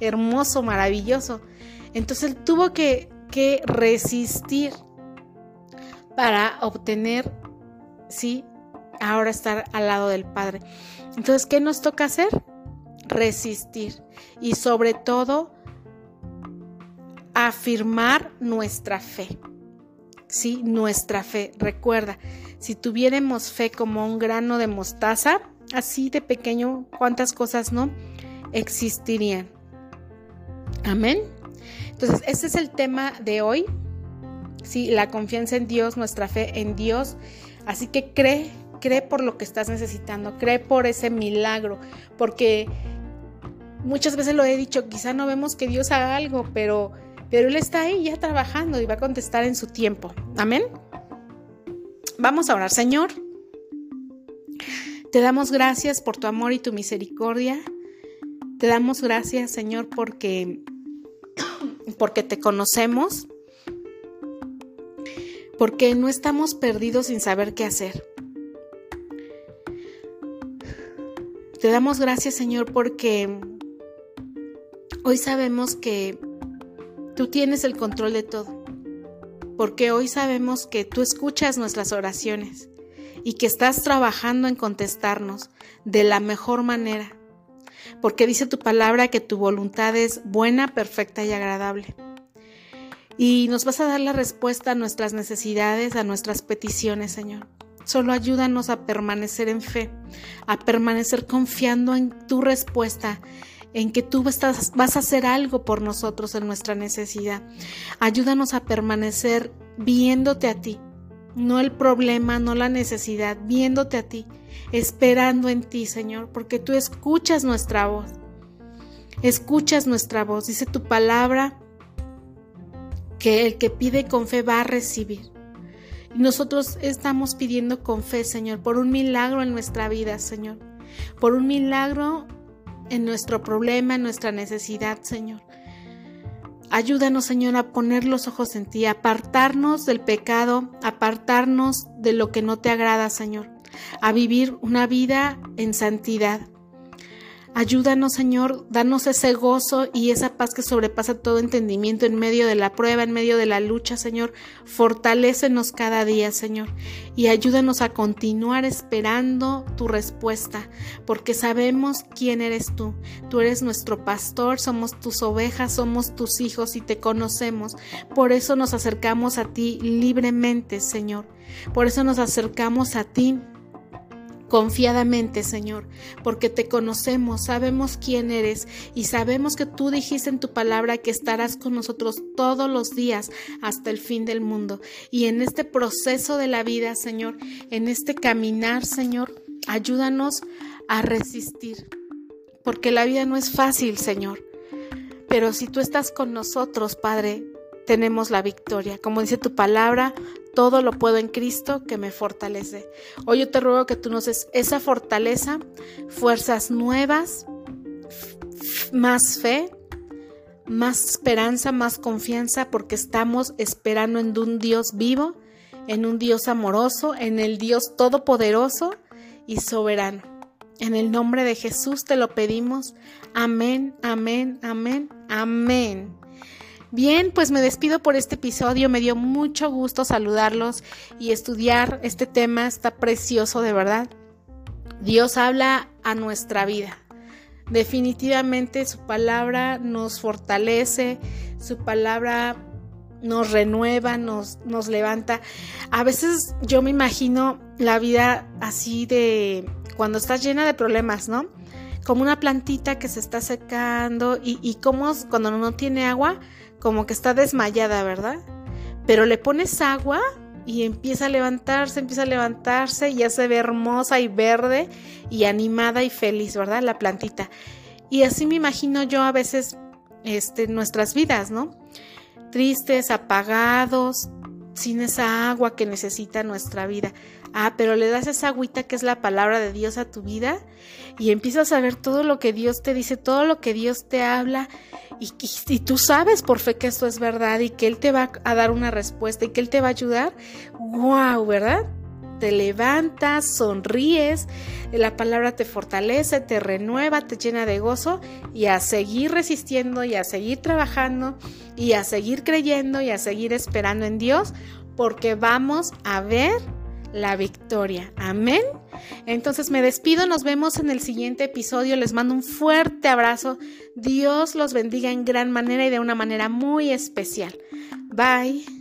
Hermoso, 0.00 0.62
maravilloso. 0.62 1.40
Entonces 1.94 2.30
él 2.30 2.36
tuvo 2.36 2.72
que, 2.72 3.08
que 3.30 3.62
resistir 3.66 4.72
para 6.16 6.58
obtener, 6.62 7.32
sí, 8.08 8.44
ahora 9.00 9.30
estar 9.30 9.64
al 9.72 9.86
lado 9.86 10.08
del 10.08 10.24
Padre. 10.24 10.60
Entonces, 11.16 11.46
¿qué 11.46 11.60
nos 11.60 11.80
toca 11.80 12.06
hacer? 12.06 12.28
Resistir. 13.06 14.02
Y 14.40 14.54
sobre 14.54 14.94
todo, 14.94 15.52
afirmar 17.46 18.32
nuestra 18.40 18.98
fe. 18.98 19.38
Sí, 20.26 20.60
nuestra 20.64 21.22
fe. 21.22 21.52
Recuerda, 21.56 22.18
si 22.58 22.74
tuviéramos 22.74 23.52
fe 23.52 23.70
como 23.70 24.04
un 24.04 24.18
grano 24.18 24.58
de 24.58 24.66
mostaza, 24.66 25.40
así 25.72 26.10
de 26.10 26.20
pequeño, 26.20 26.86
¿cuántas 26.98 27.32
cosas 27.32 27.72
no 27.72 27.90
existirían? 28.52 29.48
Amén. 30.84 31.20
Entonces, 31.90 32.22
este 32.26 32.48
es 32.48 32.56
el 32.56 32.70
tema 32.70 33.12
de 33.22 33.40
hoy. 33.40 33.66
Sí, 34.64 34.90
la 34.90 35.08
confianza 35.08 35.54
en 35.54 35.68
Dios, 35.68 35.96
nuestra 35.96 36.26
fe 36.26 36.60
en 36.60 36.74
Dios. 36.74 37.16
Así 37.66 37.86
que 37.86 38.12
cree, 38.12 38.50
cree 38.80 39.00
por 39.00 39.22
lo 39.22 39.38
que 39.38 39.44
estás 39.44 39.68
necesitando, 39.68 40.38
cree 40.38 40.58
por 40.58 40.86
ese 40.88 41.08
milagro, 41.08 41.78
porque 42.16 42.66
muchas 43.84 44.16
veces 44.16 44.34
lo 44.34 44.42
he 44.42 44.56
dicho, 44.56 44.88
quizá 44.88 45.12
no 45.12 45.26
vemos 45.26 45.54
que 45.54 45.68
Dios 45.68 45.92
haga 45.92 46.16
algo, 46.16 46.44
pero 46.52 46.92
pero 47.30 47.48
Él 47.48 47.56
está 47.56 47.82
ahí 47.82 48.04
ya 48.04 48.16
trabajando 48.16 48.80
y 48.80 48.86
va 48.86 48.94
a 48.94 48.98
contestar 48.98 49.44
en 49.44 49.54
su 49.54 49.66
tiempo. 49.66 50.12
Amén. 50.36 50.64
Vamos 52.18 52.50
a 52.50 52.54
orar, 52.54 52.70
Señor. 52.70 53.10
Te 55.12 55.20
damos 55.20 55.50
gracias 55.50 56.00
por 56.00 56.16
tu 56.16 56.26
amor 56.26 56.52
y 56.52 56.58
tu 56.58 56.72
misericordia. 56.72 57.58
Te 58.58 58.66
damos 58.66 59.00
gracias, 59.00 59.50
Señor, 59.50 59.88
porque 59.88 60.62
porque 61.98 62.22
te 62.22 62.40
conocemos. 62.40 63.28
Porque 65.58 65.94
no 65.94 66.08
estamos 66.08 66.54
perdidos 66.54 67.06
sin 67.06 67.20
saber 67.20 67.54
qué 67.54 67.64
hacer. 67.64 68.04
Te 71.60 71.68
damos 71.68 71.98
gracias, 71.98 72.34
Señor, 72.34 72.72
porque 72.72 73.40
hoy 75.02 75.16
sabemos 75.16 75.74
que 75.74 76.16
Tú 77.18 77.26
tienes 77.26 77.64
el 77.64 77.76
control 77.76 78.12
de 78.12 78.22
todo, 78.22 78.62
porque 79.56 79.90
hoy 79.90 80.06
sabemos 80.06 80.68
que 80.68 80.84
tú 80.84 81.02
escuchas 81.02 81.58
nuestras 81.58 81.90
oraciones 81.90 82.68
y 83.24 83.32
que 83.32 83.46
estás 83.46 83.82
trabajando 83.82 84.46
en 84.46 84.54
contestarnos 84.54 85.50
de 85.84 86.04
la 86.04 86.20
mejor 86.20 86.62
manera, 86.62 87.16
porque 88.00 88.28
dice 88.28 88.46
tu 88.46 88.60
palabra 88.60 89.08
que 89.08 89.18
tu 89.18 89.36
voluntad 89.36 89.96
es 89.96 90.20
buena, 90.26 90.68
perfecta 90.74 91.24
y 91.24 91.32
agradable. 91.32 91.96
Y 93.16 93.48
nos 93.50 93.64
vas 93.64 93.80
a 93.80 93.86
dar 93.86 93.98
la 93.98 94.12
respuesta 94.12 94.70
a 94.70 94.76
nuestras 94.76 95.12
necesidades, 95.12 95.96
a 95.96 96.04
nuestras 96.04 96.42
peticiones, 96.42 97.10
Señor. 97.10 97.48
Solo 97.82 98.12
ayúdanos 98.12 98.70
a 98.70 98.86
permanecer 98.86 99.48
en 99.48 99.60
fe, 99.60 99.90
a 100.46 100.56
permanecer 100.56 101.26
confiando 101.26 101.96
en 101.96 102.10
tu 102.28 102.42
respuesta 102.42 103.20
en 103.74 103.92
que 103.92 104.02
tú 104.02 104.22
vas 104.22 104.42
a 104.42 104.98
hacer 104.98 105.26
algo 105.26 105.64
por 105.64 105.82
nosotros 105.82 106.34
en 106.34 106.46
nuestra 106.46 106.74
necesidad. 106.74 107.42
Ayúdanos 108.00 108.54
a 108.54 108.64
permanecer 108.64 109.52
viéndote 109.76 110.48
a 110.48 110.60
ti, 110.60 110.78
no 111.36 111.60
el 111.60 111.70
problema, 111.72 112.38
no 112.38 112.54
la 112.54 112.68
necesidad, 112.68 113.36
viéndote 113.44 113.96
a 113.98 114.02
ti, 114.02 114.26
esperando 114.72 115.48
en 115.48 115.62
ti, 115.62 115.86
Señor, 115.86 116.30
porque 116.32 116.58
tú 116.58 116.72
escuchas 116.72 117.44
nuestra 117.44 117.86
voz. 117.86 118.10
Escuchas 119.22 119.86
nuestra 119.86 120.24
voz, 120.24 120.46
dice 120.46 120.64
tu 120.64 120.84
palabra, 120.84 121.58
que 123.18 123.46
el 123.46 123.58
que 123.58 123.68
pide 123.68 124.06
con 124.06 124.28
fe 124.28 124.42
va 124.42 124.60
a 124.60 124.64
recibir. 124.64 125.32
Nosotros 126.14 126.78
estamos 126.80 127.34
pidiendo 127.34 127.82
con 127.82 128.02
fe, 128.02 128.24
Señor, 128.24 128.60
por 128.60 128.78
un 128.78 128.90
milagro 128.90 129.42
en 129.42 129.52
nuestra 129.52 129.88
vida, 129.88 130.18
Señor, 130.18 130.58
por 131.20 131.34
un 131.34 131.46
milagro 131.46 132.26
en 132.90 133.04
nuestro 133.04 133.42
problema, 133.42 133.94
en 133.94 134.02
nuestra 134.02 134.32
necesidad, 134.32 134.98
Señor. 135.02 135.42
Ayúdanos, 136.70 137.24
Señor, 137.24 137.56
a 137.56 137.72
poner 137.72 138.04
los 138.04 138.28
ojos 138.28 138.54
en 138.54 138.66
ti, 138.66 138.84
apartarnos 138.84 139.86
del 139.86 140.00
pecado, 140.00 140.70
apartarnos 140.82 141.86
de 141.96 142.12
lo 142.12 142.30
que 142.30 142.42
no 142.42 142.58
te 142.58 142.70
agrada, 142.70 143.08
Señor, 143.08 143.48
a 144.02 144.12
vivir 144.12 144.58
una 144.60 144.86
vida 144.86 145.38
en 145.56 145.72
santidad. 145.72 146.42
Ayúdanos, 147.54 148.12
Señor, 148.12 148.66
danos 148.70 149.06
ese 149.06 149.32
gozo 149.34 149.88
y 149.92 150.10
esa 150.10 150.36
paz 150.36 150.54
que 150.54 150.62
sobrepasa 150.62 151.14
todo 151.14 151.38
entendimiento 151.38 152.06
en 152.06 152.14
medio 152.14 152.46
de 152.46 152.54
la 152.54 152.72
prueba, 152.72 153.02
en 153.02 153.10
medio 153.10 153.36
de 153.36 153.46
la 153.46 153.58
lucha, 153.58 153.96
Señor. 153.96 154.32
Fortalécenos 154.64 155.72
cada 155.72 156.04
día, 156.04 156.30
Señor, 156.30 156.68
y 157.16 157.26
ayúdanos 157.26 157.80
a 157.80 157.88
continuar 157.88 158.64
esperando 158.64 159.64
tu 159.76 159.88
respuesta, 159.88 160.68
porque 161.04 161.34
sabemos 161.34 162.04
quién 162.14 162.42
eres 162.42 162.74
tú. 162.76 162.94
Tú 163.28 163.40
eres 163.40 163.62
nuestro 163.62 164.04
pastor, 164.04 164.60
somos 164.60 164.98
tus 165.00 165.22
ovejas, 165.22 165.72
somos 165.72 166.14
tus 166.14 166.40
hijos 166.40 166.76
y 166.76 166.80
te 166.80 167.00
conocemos. 167.00 167.76
Por 168.14 168.30
eso 168.30 168.54
nos 168.54 168.72
acercamos 168.72 169.36
a 169.36 169.46
ti 169.46 169.78
libremente, 169.82 170.80
Señor. 170.80 171.26
Por 171.74 171.86
eso 171.86 172.04
nos 172.04 172.18
acercamos 172.18 172.94
a 172.94 173.04
ti 173.04 173.40
confiadamente, 174.48 175.42
Señor, 175.42 175.86
porque 176.24 176.48
te 176.48 176.68
conocemos, 176.68 177.44
sabemos 177.44 177.98
quién 178.02 178.30
eres 178.30 178.66
y 178.94 179.04
sabemos 179.04 179.56
que 179.56 179.66
tú 179.66 179.90
dijiste 179.90 180.30
en 180.30 180.40
tu 180.40 180.52
palabra 180.52 180.98
que 180.98 181.10
estarás 181.10 181.56
con 181.56 181.74
nosotros 181.74 182.22
todos 182.36 182.68
los 182.68 182.90
días 182.90 183.30
hasta 183.62 183.90
el 183.90 183.98
fin 183.98 184.24
del 184.24 184.40
mundo. 184.40 184.80
Y 185.10 185.26
en 185.26 185.42
este 185.42 185.64
proceso 185.64 186.36
de 186.36 186.48
la 186.48 186.62
vida, 186.62 186.94
Señor, 186.94 187.36
en 187.70 187.88
este 187.88 188.14
caminar, 188.14 188.84
Señor, 188.84 189.42
ayúdanos 189.66 190.40
a 190.88 191.02
resistir, 191.02 191.88
porque 192.64 192.90
la 192.90 193.04
vida 193.04 193.26
no 193.26 193.36
es 193.36 193.50
fácil, 193.50 193.98
Señor. 193.98 194.42
Pero 195.28 195.52
si 195.52 195.66
tú 195.66 195.80
estás 195.80 196.10
con 196.10 196.32
nosotros, 196.32 196.96
Padre, 196.96 197.44
tenemos 197.86 198.30
la 198.30 198.42
victoria. 198.42 198.98
Como 198.98 199.20
dice 199.20 199.36
tu 199.36 199.54
palabra, 199.54 200.14
todo 200.54 200.82
lo 200.82 200.92
puedo 200.92 201.16
en 201.16 201.28
Cristo 201.28 201.84
que 201.84 201.98
me 201.98 202.10
fortalece. 202.10 202.88
Hoy 203.26 203.40
yo 203.40 203.50
te 203.50 203.60
ruego 203.60 203.86
que 203.86 203.96
tú 203.96 204.10
nos 204.10 204.26
des 204.26 204.48
esa 204.52 204.80
fortaleza, 204.80 205.58
fuerzas 206.08 206.70
nuevas, 206.70 207.46
más 208.92 209.38
fe, 209.38 209.70
más 210.66 211.04
esperanza, 211.10 211.72
más 211.72 211.98
confianza, 211.98 212.70
porque 212.70 212.94
estamos 212.94 213.54
esperando 213.58 214.18
en 214.18 214.38
un 214.38 214.58
Dios 214.58 214.92
vivo, 214.94 215.34
en 215.86 216.04
un 216.04 216.18
Dios 216.18 216.48
amoroso, 216.48 217.14
en 217.14 217.38
el 217.38 217.58
Dios 217.58 217.96
todopoderoso 217.96 218.94
y 219.46 219.60
soberano. 219.60 220.22
En 220.78 220.94
el 220.94 221.10
nombre 221.10 221.44
de 221.44 221.54
Jesús 221.54 222.04
te 222.04 222.16
lo 222.16 222.34
pedimos. 222.34 222.94
Amén, 223.34 223.96
amén, 224.02 224.60
amén, 224.62 225.08
amén. 225.28 226.16
Bien, 226.90 227.32
pues 227.34 227.50
me 227.50 227.60
despido 227.60 227.98
por 227.98 228.16
este 228.16 228.36
episodio. 228.36 228.88
Me 228.88 229.00
dio 229.00 229.14
mucho 229.14 229.70
gusto 229.70 230.04
saludarlos 230.04 230.82
y 231.18 231.32
estudiar 231.32 232.00
este 232.02 232.26
tema. 232.26 232.66
Está 232.66 232.92
precioso, 232.96 233.60
de 233.60 233.72
verdad. 233.72 234.08
Dios 235.02 235.36
habla 235.36 235.88
a 236.02 236.14
nuestra 236.14 236.64
vida. 236.64 236.98
Definitivamente 237.70 238.86
su 238.86 238.98
palabra 239.00 239.78
nos 239.78 240.20
fortalece, 240.20 241.18
su 241.60 241.76
palabra 241.76 242.56
nos 243.22 243.50
renueva, 243.50 244.16
nos, 244.16 244.58
nos 244.64 244.88
levanta. 244.88 245.42
A 245.90 246.02
veces 246.04 246.54
yo 246.62 246.80
me 246.80 246.90
imagino 246.90 247.60
la 247.76 247.98
vida 247.98 248.48
así 248.60 249.04
de 249.04 249.68
cuando 249.96 250.16
estás 250.16 250.42
llena 250.42 250.64
de 250.64 250.72
problemas, 250.72 251.28
¿no? 251.28 251.46
Como 252.08 252.22
una 252.22 252.40
plantita 252.40 252.98
que 252.98 253.06
se 253.06 253.20
está 253.20 253.42
secando 253.42 254.38
y, 254.42 254.58
y 254.62 254.76
como 254.76 255.12
cuando 255.28 255.50
no 255.50 255.72
tiene 255.72 256.06
agua, 256.06 256.40
como 256.80 257.04
que 257.04 257.12
está 257.12 257.34
desmayada, 257.34 258.02
¿verdad? 258.02 258.38
Pero 259.06 259.26
le 259.26 259.36
pones 259.36 259.82
agua 259.82 260.22
y 260.64 260.84
empieza 260.84 261.26
a 261.26 261.28
levantarse, 261.28 262.00
empieza 262.00 262.22
a 262.22 262.24
levantarse 262.24 263.10
y 263.10 263.16
ya 263.16 263.28
se 263.28 263.46
ve 263.46 263.56
hermosa 263.56 264.20
y 264.20 264.28
verde 264.28 264.88
y 265.28 265.44
animada 265.44 266.02
y 266.02 266.08
feliz, 266.08 266.56
¿verdad? 266.56 266.82
La 266.82 266.98
plantita. 266.98 267.50
Y 268.08 268.22
así 268.22 268.46
me 268.46 268.54
imagino 268.54 269.02
yo 269.02 269.20
a 269.20 269.30
veces 269.30 269.76
este, 270.24 270.66
nuestras 270.66 271.12
vidas, 271.12 271.50
¿no? 271.50 271.76
Tristes, 272.50 273.10
apagados, 273.10 274.30
sin 274.72 275.02
esa 275.02 275.50
agua 275.50 275.76
que 275.76 275.84
necesita 275.84 276.42
nuestra 276.42 276.86
vida. 276.86 277.12
Ah, 277.54 277.74
pero 277.76 277.96
le 277.96 278.08
das 278.08 278.26
esa 278.26 278.48
agüita 278.48 278.82
que 278.82 278.96
es 278.96 279.02
la 279.02 279.20
palabra 279.20 279.58
de 279.58 279.72
Dios 279.72 279.98
a 279.98 280.04
tu 280.04 280.22
vida 280.22 280.58
y 281.18 281.30
empiezas 281.30 281.72
a 281.72 281.80
ver 281.80 281.96
todo 281.96 282.22
lo 282.22 282.38
que 282.38 282.52
Dios 282.52 282.82
te 282.82 282.94
dice, 282.94 283.16
todo 283.16 283.44
lo 283.44 283.60
que 283.60 283.74
Dios 283.74 284.08
te 284.08 284.22
habla 284.22 284.68
y, 285.20 285.32
y, 285.68 285.80
tú 285.80 285.98
sabes 285.98 286.42
por 286.42 286.60
fe 286.60 286.76
que 286.76 286.86
esto 286.86 287.06
es 287.06 287.18
verdad 287.18 287.58
y 287.60 287.70
que 287.70 287.86
Él 287.86 287.98
te 287.98 288.12
va 288.12 288.30
a 288.44 288.54
dar 288.54 288.70
una 288.70 288.90
respuesta 288.90 289.44
y 289.44 289.48
que 289.48 289.60
Él 289.60 289.68
te 289.68 289.80
va 289.80 289.88
a 289.88 289.90
ayudar. 289.90 290.32
¡Wow! 290.78 291.44
¿Verdad? 291.44 291.86
Te 292.38 292.52
levantas, 292.52 293.56
sonríes, 293.56 294.46
la 294.92 295.16
palabra 295.16 295.56
te 295.56 295.64
fortalece, 295.64 296.38
te 296.38 296.60
renueva, 296.60 297.22
te 297.22 297.36
llena 297.36 297.66
de 297.66 297.80
gozo 297.80 298.20
y 298.54 298.66
a 298.66 298.78
seguir 298.78 299.32
resistiendo 299.32 300.04
y 300.04 300.14
a 300.14 300.22
seguir 300.22 300.58
trabajando 300.58 301.36
y 301.74 301.94
a 301.94 302.04
seguir 302.04 302.44
creyendo 302.44 303.00
y 303.00 303.10
a 303.10 303.18
seguir 303.18 303.52
esperando 303.52 304.06
en 304.06 304.18
Dios 304.18 304.54
porque 304.96 305.34
vamos 305.34 305.90
a 306.04 306.20
ver 306.20 306.52
la 307.12 307.36
victoria. 307.36 308.12
Amén. 308.16 308.62
Entonces 309.26 309.70
me 309.70 309.82
despido, 309.82 310.26
nos 310.26 310.42
vemos 310.42 310.78
en 310.78 310.90
el 310.90 311.00
siguiente 311.00 311.44
episodio, 311.44 311.96
les 311.96 312.12
mando 312.12 312.34
un 312.34 312.42
fuerte 312.42 313.08
abrazo, 313.08 313.58
Dios 313.94 314.54
los 314.54 314.72
bendiga 314.72 315.10
en 315.10 315.24
gran 315.24 315.50
manera 315.50 315.86
y 315.86 315.90
de 315.90 316.00
una 316.00 316.14
manera 316.14 316.48
muy 316.48 316.90
especial. 316.90 317.56
Bye. 318.14 318.77